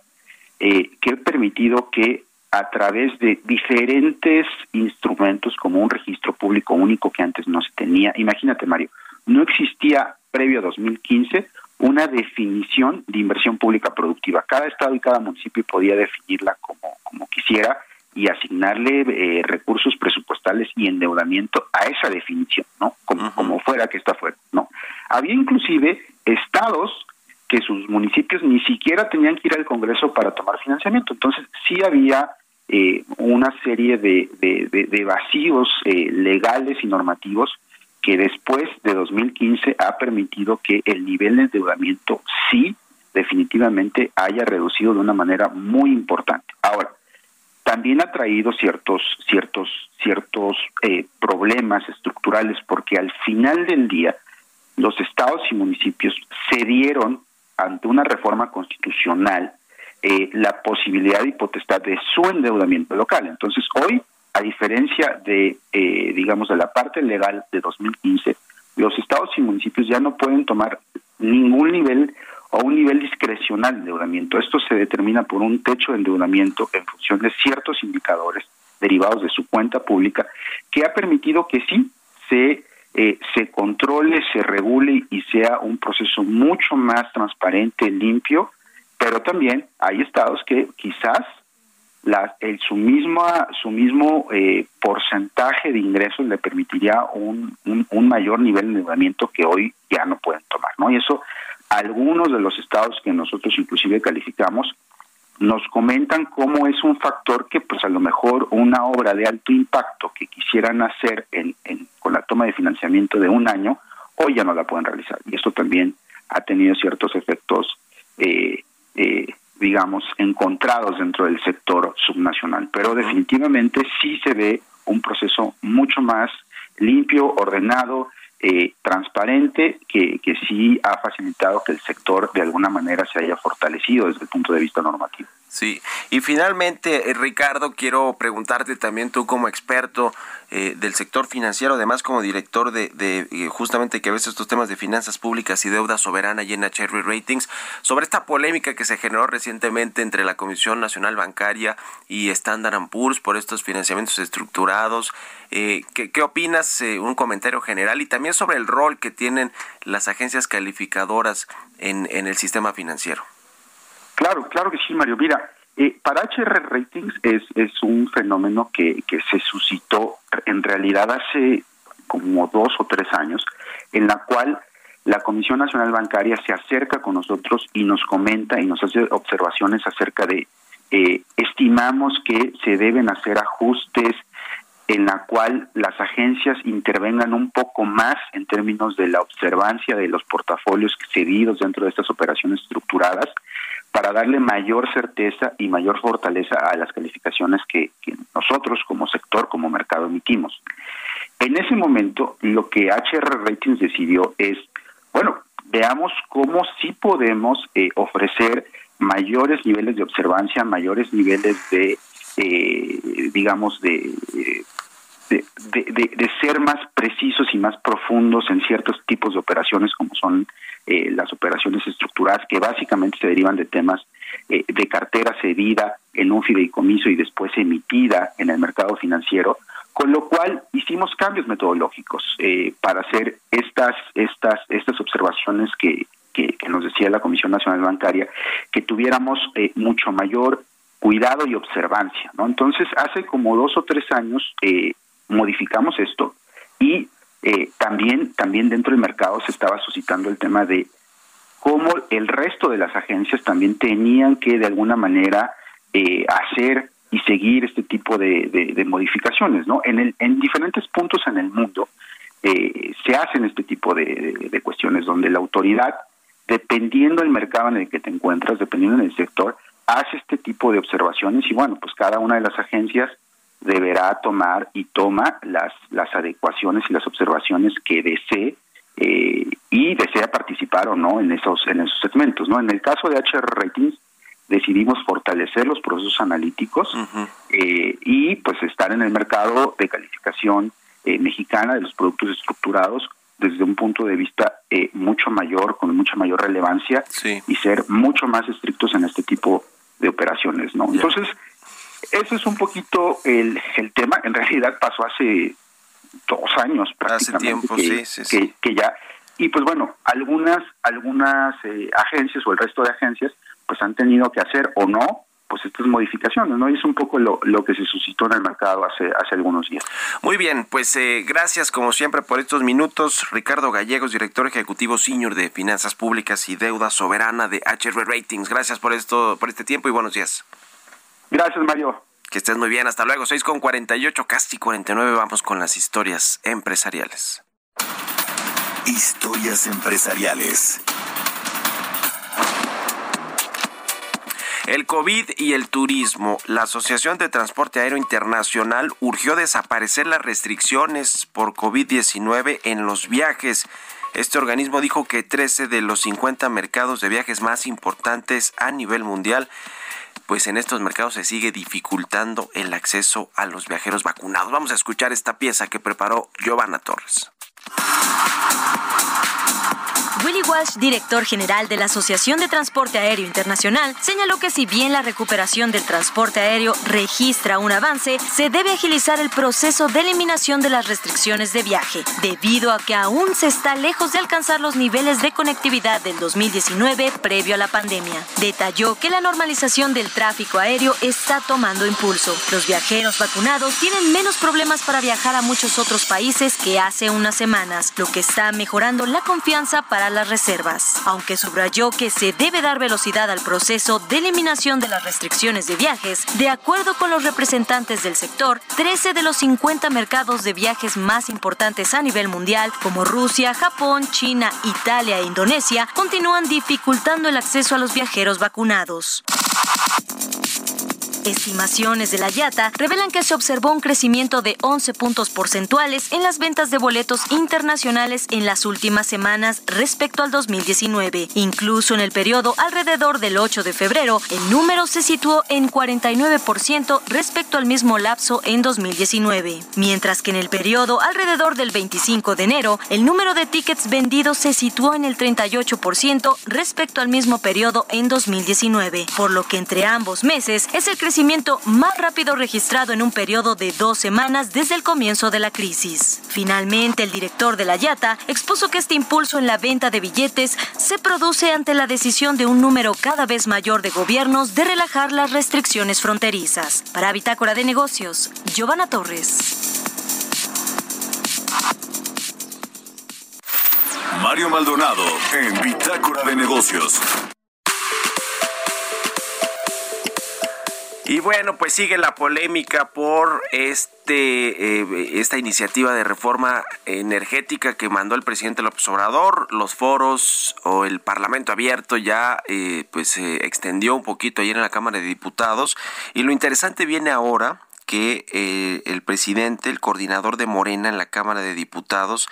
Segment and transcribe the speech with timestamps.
[0.60, 7.10] eh, que ha permitido que a través de diferentes instrumentos como un registro público único
[7.10, 8.12] que antes no se tenía.
[8.16, 8.88] Imagínate, Mario,
[9.26, 11.46] no existía previo a 2015
[11.78, 14.44] una definición de inversión pública productiva.
[14.46, 17.78] Cada estado y cada municipio podía definirla como, como quisiera
[18.14, 22.94] y asignarle eh, recursos presupuestales y endeudamiento a esa definición, ¿no?
[23.04, 24.68] Como, como fuera que esta fuera, ¿no?
[25.10, 27.06] Había inclusive estados
[27.48, 31.12] que sus municipios ni siquiera tenían que ir al Congreso para tomar financiamiento.
[31.12, 32.30] Entonces, sí había
[32.68, 37.52] eh, una serie de, de, vacíos eh, legales y normativos
[38.06, 42.76] que después de 2015 ha permitido que el nivel de endeudamiento sí
[43.12, 46.54] definitivamente haya reducido de una manera muy importante.
[46.62, 46.92] Ahora,
[47.64, 49.68] también ha traído ciertos ciertos
[50.00, 54.14] ciertos eh, problemas estructurales porque al final del día
[54.76, 56.14] los estados y municipios
[56.48, 57.22] cedieron
[57.56, 59.52] ante una reforma constitucional
[60.00, 63.26] eh, la posibilidad y potestad de su endeudamiento local.
[63.26, 64.00] Entonces, hoy,
[64.36, 68.36] a diferencia de, eh, digamos, de la parte legal de 2015,
[68.76, 70.78] los estados y municipios ya no pueden tomar
[71.18, 72.14] ningún nivel
[72.50, 74.38] o un nivel discrecional de endeudamiento.
[74.38, 78.44] Esto se determina por un techo de endeudamiento en función de ciertos indicadores
[78.78, 80.26] derivados de su cuenta pública,
[80.70, 81.90] que ha permitido que sí
[82.28, 82.64] se
[82.98, 88.50] eh, se controle, se regule y sea un proceso mucho más transparente, limpio
[88.98, 91.20] pero también hay estados que quizás
[92.06, 98.38] la, el, su, misma, su mismo eh, porcentaje de ingresos le permitiría un, un, mayor
[98.38, 100.88] nivel de endeudamiento que hoy ya no pueden tomar, ¿no?
[100.88, 101.22] Y eso
[101.68, 104.72] algunos de los estados que nosotros inclusive calificamos
[105.40, 109.50] nos comentan cómo es un factor que pues a lo mejor una obra de alto
[109.50, 113.78] impacto que quisieran hacer en, en, con la toma de financiamiento de un año,
[114.14, 115.18] hoy ya no la pueden realizar.
[115.26, 115.96] Y esto también
[116.28, 117.75] ha tenido ciertos efectos
[119.76, 122.70] digamos, encontrados dentro del sector subnacional.
[122.72, 126.30] Pero definitivamente sí se ve un proceso mucho más
[126.78, 128.08] limpio, ordenado,
[128.40, 133.36] eh, transparente, que, que sí ha facilitado que el sector de alguna manera se haya
[133.36, 135.28] fortalecido desde el punto de vista normativo.
[135.56, 135.80] Sí,
[136.10, 140.12] y finalmente, eh, Ricardo, quiero preguntarte también tú como experto
[140.50, 144.68] eh, del sector financiero, además como director de, de eh, justamente que ves estos temas
[144.68, 147.48] de finanzas públicas y deuda soberana y en Cherry Ratings,
[147.80, 153.20] sobre esta polémica que se generó recientemente entre la Comisión Nacional Bancaria y Standard Poor's
[153.20, 155.14] por estos financiamientos estructurados.
[155.48, 156.82] ¿qué, ¿qué, opinas?
[156.82, 159.52] un comentario general y también sobre el rol que tienen
[159.84, 161.48] las agencias calificadoras
[161.78, 163.24] en el sistema financiero.
[164.16, 165.16] Claro, claro que sí, Mario.
[165.16, 167.42] Mira, eh, para HR Ratings es,
[167.82, 171.62] un fenómeno que, que se suscitó en realidad hace
[172.06, 173.44] como dos o tres años,
[173.92, 174.58] en la cual
[175.04, 179.86] la Comisión Nacional Bancaria se acerca con nosotros y nos comenta y nos hace observaciones
[179.86, 180.48] acerca de,
[180.90, 184.16] eh, estimamos que se deben hacer ajustes
[184.88, 190.08] en la cual las agencias intervengan un poco más en términos de la observancia de
[190.08, 193.26] los portafolios cedidos dentro de estas operaciones estructuradas
[193.96, 197.92] para darle mayor certeza y mayor fortaleza a las calificaciones que,
[198.34, 200.60] nosotros como sector, como mercado emitimos.
[201.38, 204.58] En ese momento, lo que HR Ratings decidió es,
[205.14, 208.66] bueno, veamos cómo sí podemos eh, ofrecer
[208.98, 211.98] mayores niveles de observancia, mayores niveles de,
[212.36, 213.00] eh,
[213.32, 214.12] digamos, de,
[215.28, 220.46] de, de, ser más precisos y más profundos en ciertos tipos de operaciones, como son
[220.86, 224.06] eh, las operaciones estructuradas, que básicamente se derivan de temas
[224.48, 229.58] eh, de cartera cedida en un fideicomiso y después emitida en el mercado financiero,
[229.92, 236.68] con lo cual hicimos cambios metodológicos eh, para hacer estas, estas, estas observaciones que, que,
[236.68, 238.28] nos decía la Comisión Nacional Bancaria,
[238.70, 239.38] que tuviéramos
[239.74, 240.62] mucho mayor
[241.00, 242.30] cuidado y observancia.
[242.34, 242.46] ¿no?
[242.46, 244.54] Entonces, hace como dos o tres años
[245.28, 246.34] modificamos esto
[246.78, 247.08] y
[247.42, 250.86] eh, también, también dentro del mercado se estaba suscitando el tema de
[251.60, 255.52] cómo el resto de las agencias también tenían que de alguna manera
[255.92, 259.80] eh, hacer y seguir este tipo de, modificaciones, ¿no?
[259.84, 261.88] En, el, en diferentes puntos en el mundo
[262.42, 265.94] eh, se hacen este tipo de, cuestiones donde la autoridad,
[266.46, 269.56] dependiendo del mercado en el que te encuentras, dependiendo del sector,
[269.86, 273.10] hace este tipo de observaciones y bueno, pues cada una de las agencias
[273.66, 278.56] deberá tomar y toma las, las adecuaciones y las observaciones que desee
[278.96, 282.48] eh, y desea participar o no en esos, en esos segmentos.
[282.48, 282.58] ¿no?
[282.60, 283.98] En el caso de HR Ratings,
[284.48, 286.96] decidimos fortalecer los procesos analíticos
[287.50, 290.72] eh, y pues estar en el mercado de calificación
[291.04, 293.08] eh, mexicana de los productos estructurados
[293.38, 294.60] desde un punto de vista
[294.94, 297.04] mucho mayor, con mucha mayor relevancia
[297.46, 299.62] y ser mucho más estrictos en este tipo
[299.98, 300.86] de operaciones, ¿no?
[300.92, 301.28] Entonces,
[302.12, 304.20] ese es un poquito el, el tema.
[304.22, 305.54] En realidad pasó hace
[306.28, 307.36] dos años prácticamente.
[307.36, 308.94] Hace tiempo, que, sí, sí, que, ya.
[309.38, 313.32] Y pues bueno, algunas, algunas eh, agencias o el resto de agencias
[313.66, 316.68] pues han tenido que hacer o no pues estas modificaciones, ¿no?
[316.68, 319.70] Y es un poco lo, lo que se suscitó en el mercado hace, hace algunos
[319.70, 319.84] días.
[320.22, 323.30] Muy bien, pues eh, gracias como siempre por estos minutos.
[323.30, 328.48] Ricardo Gallegos, director ejecutivo senior de Finanzas Públicas y Deuda Soberana de HR Ratings.
[328.48, 330.44] Gracias por esto, por este tiempo y buenos días.
[331.30, 332.02] Gracias, Mario.
[332.30, 332.86] Que estés muy bien.
[332.86, 333.26] Hasta luego.
[333.26, 335.12] 6 con 48, casi 49.
[335.16, 337.42] Vamos con las historias empresariales.
[338.86, 340.80] Historias empresariales.
[344.66, 346.38] El COVID y el turismo.
[346.46, 353.68] La Asociación de Transporte Aéreo Internacional urgió desaparecer las restricciones por COVID-19 en los viajes.
[354.14, 359.04] Este organismo dijo que 13 de los 50 mercados de viajes más importantes a nivel
[359.04, 359.48] mundial
[360.26, 364.52] pues en estos mercados se sigue dificultando el acceso a los viajeros vacunados.
[364.52, 367.30] Vamos a escuchar esta pieza que preparó Giovanna Torres.
[370.24, 374.92] Willy Walsh, director general de la Asociación de Transporte Aéreo Internacional, señaló que si bien
[374.92, 380.60] la recuperación del transporte aéreo registra un avance, se debe agilizar el proceso de eliminación
[380.60, 384.76] de las restricciones de viaje, debido a que aún se está lejos de alcanzar los
[384.76, 388.24] niveles de conectividad del 2019 previo a la pandemia.
[388.40, 392.34] Detalló que la normalización del tráfico aéreo está tomando impulso.
[392.50, 397.34] Los viajeros vacunados tienen menos problemas para viajar a muchos otros países que hace unas
[397.34, 402.62] semanas, lo que está mejorando la confianza para las reservas, aunque subrayó que se debe
[402.62, 406.24] dar velocidad al proceso de eliminación de las restricciones de viajes.
[406.38, 411.28] De acuerdo con los representantes del sector, 13 de los 50 mercados de viajes más
[411.28, 417.74] importantes a nivel mundial, como Rusia, Japón, China, Italia e Indonesia, continúan dificultando el acceso
[417.74, 419.24] a los viajeros vacunados.
[421.26, 426.22] Estimaciones de la YATA revelan que se observó un crecimiento de 11 puntos porcentuales en
[426.22, 431.28] las ventas de boletos internacionales en las últimas semanas respecto al 2019.
[431.34, 437.00] Incluso en el periodo alrededor del 8 de febrero, el número se situó en 49%
[437.08, 439.64] respecto al mismo lapso en 2019.
[439.74, 444.38] Mientras que en el periodo alrededor del 25 de enero, el número de tickets vendidos
[444.38, 449.84] se situó en el 38% respecto al mismo periodo en 2019, por lo que entre
[449.84, 451.15] ambos meses es el crecimiento
[451.64, 456.20] más rápido registrado en un periodo de dos semanas desde el comienzo de la crisis.
[456.28, 460.58] Finalmente, el director de la YATA expuso que este impulso en la venta de billetes
[460.76, 465.10] se produce ante la decisión de un número cada vez mayor de gobiernos de relajar
[465.10, 466.84] las restricciones fronterizas.
[466.92, 469.38] Para Bitácora de Negocios, Giovanna Torres.
[474.22, 477.00] Mario Maldonado en Bitácora de Negocios.
[481.08, 487.88] Y bueno, pues sigue la polémica por este eh, esta iniciativa de reforma energética que
[487.88, 489.46] mandó el presidente López Obrador.
[489.52, 494.62] Los foros o el Parlamento abierto ya eh, pues se extendió un poquito ayer en
[494.62, 495.76] la Cámara de Diputados.
[496.12, 501.06] Y lo interesante viene ahora que eh, el presidente, el coordinador de Morena en la
[501.06, 502.28] Cámara de Diputados,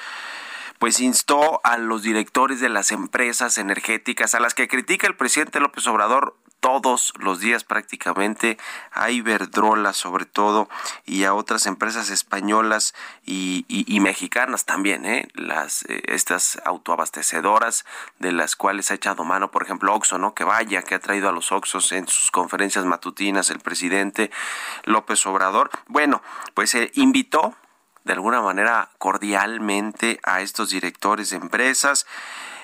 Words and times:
pues 0.79 1.01
instó 1.01 1.61
a 1.65 1.79
los 1.79 2.03
directores 2.03 2.61
de 2.61 2.69
las 2.69 2.93
empresas 2.93 3.59
energéticas 3.59 4.35
a 4.35 4.41
las 4.41 4.55
que 4.55 4.69
critica 4.69 5.07
el 5.07 5.17
presidente 5.17 5.61
López 5.61 5.87
Obrador 5.87 6.37
todos 6.65 7.13
los 7.19 7.41
días 7.41 7.63
prácticamente 7.63 8.57
a 8.91 9.11
Iberdrola 9.11 9.93
sobre 9.93 10.25
todo 10.25 10.71
y 11.05 11.25
a 11.25 11.35
otras 11.35 11.67
empresas 11.67 12.09
españolas 12.09 12.95
y, 13.27 13.67
mexicanas 14.01 14.65
también, 14.65 15.05
¿eh? 15.05 15.29
las 15.35 15.83
eh, 15.91 16.03
estas 16.07 16.59
autoabastecedoras 16.65 17.85
de 18.19 18.33
las 18.33 18.57
cuales 18.57 18.91
ha 18.91 18.95
echado 18.95 19.25
mano, 19.25 19.51
por 19.51 19.63
ejemplo, 19.63 19.95
Oxo, 19.95 20.17
¿no? 20.17 20.35
Que 20.35 20.45
vaya, 20.45 20.83
que 20.83 20.95
ha 20.95 21.01
traído 21.01 21.29
a 21.29 21.33
los 21.33 21.53
Oxos 21.53 21.93
en 21.93 22.09
sus 22.09 22.31
conferencias 22.31 22.87
matutinas 22.87 23.51
el 23.51 23.61
presidente 23.61 24.31
López 24.85 25.27
Obrador. 25.27 25.71
Bueno, 25.89 26.23
pues 26.55 26.71
se 26.71 26.91
invitó 26.95 27.55
de 28.05 28.13
alguna 28.13 28.41
manera 28.41 28.91
cordialmente 28.99 30.21
a 30.23 30.41
estos 30.41 30.71
directores 30.71 31.31
de 31.31 31.37
empresas 31.37 32.07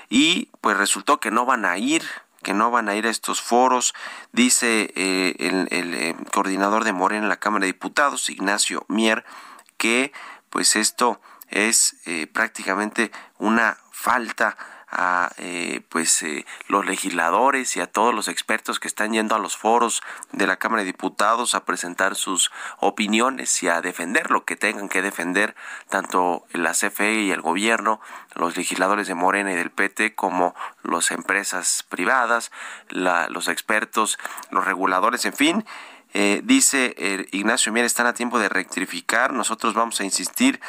y 0.09 0.51
pues 0.61 0.77
resultó 0.77 1.21
que 1.21 1.31
no 1.31 1.47
van 1.47 1.65
a 1.65 1.79
ir 1.79 2.05
que 2.43 2.55
no 2.55 2.71
van 2.71 2.89
a 2.89 2.95
ir 2.95 3.07
a 3.07 3.11
estos 3.11 3.43
foros, 3.43 3.95
dice 4.33 4.93
eh, 4.97 5.37
el, 5.39 5.95
eh, 5.95 6.17
coordinador 6.33 6.85
de 6.85 6.93
Morena 6.93 7.25
en 7.25 7.29
la 7.29 7.37
Cámara 7.37 7.67
de 7.67 7.73
Diputados, 7.73 8.31
Ignacio 8.31 8.85
Mier, 8.89 9.25
que 9.77 10.13
pues 10.49 10.75
esto 10.77 11.21
es 11.49 11.97
eh, 12.07 12.27
prácticamente 12.27 13.13
una 13.39 13.77
falta 13.91 14.57
a 14.91 15.31
eh, 15.39 15.83
pues 15.89 16.23
eh, 16.23 16.45
los 16.69 16.85
legisladores 16.85 17.77
y 17.77 17.81
a 17.81 17.87
todos 17.87 18.15
los 18.15 18.29
expertos 18.29 18.81
que 18.81 18.89
están 18.89 19.13
yendo 19.13 19.35
a 19.35 19.39
los 19.39 19.57
foros 19.57 20.03
de 20.33 20.47
la 20.47 20.57
Cámara 20.57 20.83
de 20.83 20.87
Diputados 20.87 21.55
a 21.55 21.65
presentar 21.65 22.17
sus 22.17 22.51
opiniones 22.79 23.63
y 23.63 23.69
a 23.69 23.81
defender 23.81 24.31
lo 24.31 24.45
que 24.45 24.57
tengan 24.57 24.89
que 24.89 25.03
defender 25.03 25.55
tanto 25.89 26.45
la 26.53 26.73
CFE 26.73 27.23
y 27.23 27.31
el 27.31 27.41
gobierno, 27.41 28.01
los 28.35 28.57
legisladores 28.57 29.07
de 29.07 29.15
Morena 29.15 29.53
y 29.53 29.57
del 29.57 29.71
PT 29.71 30.15
como 30.15 30.55
las 30.83 31.11
empresas 31.11 31.85
privadas, 31.89 32.51
los 32.89 33.49
expertos, 33.49 34.19
los 34.51 34.65
reguladores, 34.65 35.25
en 35.25 35.35
fin. 35.35 35.65
Eh, 36.13 36.41
dice 36.43 37.29
Ignacio 37.31 37.73
Mier, 37.73 37.87
están 37.87 38.07
a 38.07 38.15
tiempo 38.15 38.41
de 38.41 38.49
rectificar. 38.49 39.33
Nosotros 39.33 39.75
vamos 39.75 40.01
a 40.01 40.05
insistir 40.05 40.61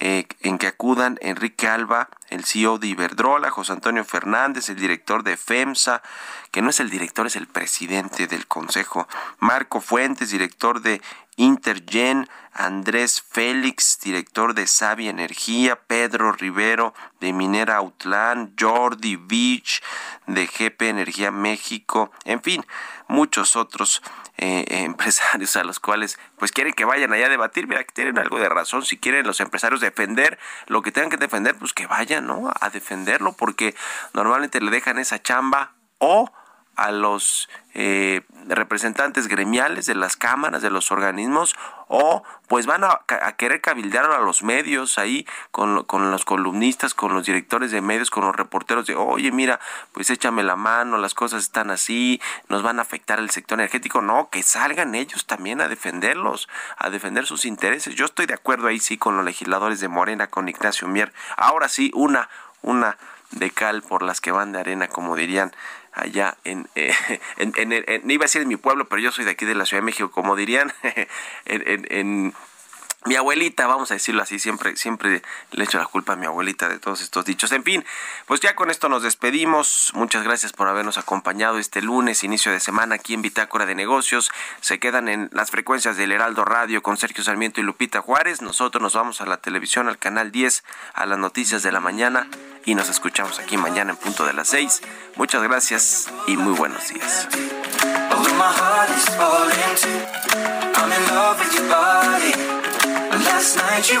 eh, 0.00 0.26
en 0.40 0.56
que 0.56 0.66
acudan 0.66 1.18
Enrique 1.20 1.68
Alba, 1.68 2.08
el 2.30 2.46
CEO 2.46 2.78
de 2.78 2.86
Iberdrola, 2.86 3.50
José 3.50 3.72
Antonio 3.72 4.02
Fernández, 4.02 4.70
el 4.70 4.76
director 4.76 5.22
de 5.22 5.36
FEMSA, 5.36 6.02
que 6.50 6.62
no 6.62 6.70
es 6.70 6.80
el 6.80 6.88
director, 6.88 7.26
es 7.26 7.36
el 7.36 7.46
presidente 7.46 8.26
del 8.26 8.46
consejo, 8.46 9.06
Marco 9.40 9.82
Fuentes, 9.82 10.30
director 10.30 10.80
de 10.80 11.02
Intergen, 11.36 12.28
Andrés 12.52 13.22
Félix, 13.22 13.98
director 14.02 14.54
de 14.54 14.66
Sabia 14.66 15.10
Energía, 15.10 15.76
Pedro 15.76 16.32
Rivero 16.32 16.94
de 17.20 17.32
Minera 17.34 17.76
Autlán, 17.76 18.54
Jordi 18.58 19.16
Beach 19.16 19.82
de 20.26 20.46
GP 20.46 20.82
Energía 20.82 21.30
México, 21.30 22.10
en 22.24 22.42
fin, 22.42 22.66
muchos 23.06 23.54
otros 23.54 24.02
eh, 24.40 24.64
empresarios 24.84 25.54
a 25.56 25.64
los 25.64 25.78
cuales 25.78 26.18
pues 26.38 26.50
quieren 26.50 26.72
que 26.72 26.84
vayan 26.84 27.12
allá 27.12 27.26
a 27.26 27.28
debatir, 27.28 27.66
mira 27.66 27.84
que 27.84 27.92
tienen 27.92 28.18
algo 28.18 28.38
de 28.38 28.48
razón, 28.48 28.84
si 28.84 28.96
quieren 28.96 29.26
los 29.26 29.40
empresarios 29.40 29.80
defender 29.80 30.38
lo 30.66 30.82
que 30.82 30.92
tengan 30.92 31.10
que 31.10 31.18
defender, 31.18 31.54
pues 31.56 31.72
que 31.74 31.86
vayan, 31.86 32.26
¿no? 32.26 32.50
A 32.60 32.70
defenderlo 32.70 33.32
porque 33.34 33.74
normalmente 34.14 34.60
le 34.60 34.70
dejan 34.70 34.98
esa 34.98 35.22
chamba 35.22 35.72
o 35.98 36.32
a 36.80 36.92
los 36.92 37.50
eh, 37.74 38.22
representantes 38.48 39.28
gremiales 39.28 39.84
de 39.84 39.94
las 39.94 40.16
cámaras, 40.16 40.62
de 40.62 40.70
los 40.70 40.90
organismos, 40.90 41.54
o 41.88 42.22
pues 42.48 42.64
van 42.64 42.84
a, 42.84 43.02
querer 43.36 43.60
cabildear 43.60 44.06
a 44.06 44.20
los 44.20 44.42
medios 44.42 44.96
ahí 44.96 45.26
con, 45.50 45.84
con, 45.84 46.10
los 46.10 46.24
columnistas, 46.24 46.94
con 46.94 47.12
los 47.12 47.26
directores 47.26 47.70
de 47.70 47.82
medios, 47.82 48.10
con 48.10 48.24
los 48.24 48.34
reporteros 48.34 48.86
de, 48.86 48.94
oye, 48.94 49.30
mira, 49.30 49.60
pues 49.92 50.08
échame 50.08 50.42
la 50.42 50.56
mano, 50.56 50.96
las 50.96 51.12
cosas 51.12 51.42
están 51.42 51.70
así, 51.70 52.18
nos 52.48 52.62
van 52.62 52.78
a 52.78 52.82
afectar 52.82 53.18
el 53.18 53.28
sector 53.28 53.60
energético. 53.60 54.00
No, 54.00 54.30
que 54.30 54.42
salgan 54.42 54.94
ellos 54.94 55.26
también 55.26 55.60
a 55.60 55.68
defenderlos, 55.68 56.48
a 56.78 56.88
defender 56.88 57.26
sus 57.26 57.44
intereses. 57.44 57.94
Yo 57.94 58.06
estoy 58.06 58.24
de 58.24 58.34
acuerdo 58.34 58.68
ahí 58.68 58.80
sí 58.80 58.96
con 58.96 59.16
los 59.16 59.24
legisladores 59.26 59.80
de 59.80 59.88
Morena, 59.88 60.28
con 60.28 60.48
Ignacio 60.48 60.88
Mier. 60.88 61.12
Ahora 61.36 61.68
sí, 61.68 61.90
una, 61.94 62.30
una 62.62 62.96
de 63.32 63.50
cal 63.50 63.82
por 63.82 64.02
las 64.02 64.20
que 64.20 64.32
van 64.32 64.52
de 64.52 64.60
arena, 64.60 64.88
como 64.88 65.14
dirían 65.14 65.52
allá 65.92 66.36
en, 66.44 66.68
eh, 66.74 66.94
en, 67.36 67.52
en, 67.56 68.10
iba 68.10 68.22
a 68.22 68.26
decir 68.26 68.42
en 68.42 68.48
mi 68.48 68.56
pueblo, 68.56 68.88
pero 68.88 69.00
yo 69.02 69.12
soy 69.12 69.24
de 69.24 69.32
aquí 69.32 69.44
de 69.44 69.54
la 69.54 69.66
Ciudad 69.66 69.82
de 69.82 69.86
México, 69.86 70.10
como 70.10 70.36
dirían, 70.36 70.72
en, 71.46 72.34
mi 73.06 73.16
abuelita, 73.16 73.66
vamos 73.66 73.90
a 73.90 73.94
decirlo 73.94 74.22
así, 74.22 74.38
siempre, 74.38 74.76
siempre 74.76 75.22
le 75.52 75.64
echo 75.64 75.78
la 75.78 75.86
culpa 75.86 76.12
a 76.12 76.16
mi 76.16 76.26
abuelita 76.26 76.68
de 76.68 76.78
todos 76.78 77.00
estos 77.00 77.24
dichos. 77.24 77.50
En 77.52 77.64
fin, 77.64 77.82
pues 78.26 78.40
ya 78.40 78.54
con 78.54 78.70
esto 78.70 78.90
nos 78.90 79.02
despedimos. 79.02 79.90
Muchas 79.94 80.22
gracias 80.22 80.52
por 80.52 80.68
habernos 80.68 80.98
acompañado 80.98 81.58
este 81.58 81.80
lunes, 81.80 82.24
inicio 82.24 82.52
de 82.52 82.60
semana 82.60 82.96
aquí 82.96 83.14
en 83.14 83.22
Bitácora 83.22 83.64
de 83.64 83.74
Negocios. 83.74 84.30
Se 84.60 84.78
quedan 84.78 85.08
en 85.08 85.30
las 85.32 85.50
frecuencias 85.50 85.96
del 85.96 86.12
Heraldo 86.12 86.44
Radio 86.44 86.82
con 86.82 86.98
Sergio 86.98 87.24
Sarmiento 87.24 87.62
y 87.62 87.64
Lupita 87.64 88.02
Juárez. 88.02 88.42
Nosotros 88.42 88.82
nos 88.82 88.92
vamos 88.92 89.22
a 89.22 89.26
la 89.26 89.38
televisión, 89.38 89.88
al 89.88 89.96
canal 89.96 90.30
10, 90.30 90.62
a 90.92 91.06
las 91.06 91.18
noticias 91.18 91.62
de 91.62 91.72
la 91.72 91.80
mañana 91.80 92.28
y 92.64 92.74
nos 92.74 92.88
escuchamos 92.88 93.38
aquí 93.38 93.56
mañana 93.56 93.90
en 93.90 93.96
punto 93.96 94.24
de 94.26 94.32
las 94.32 94.48
6. 94.48 94.82
Muchas 95.16 95.42
gracias 95.42 96.08
y 96.26 96.36
muy 96.36 96.54
buenos 96.54 96.88
días. 96.88 97.28
Last 103.40 103.56
night 103.56 103.90
you 103.90 104.00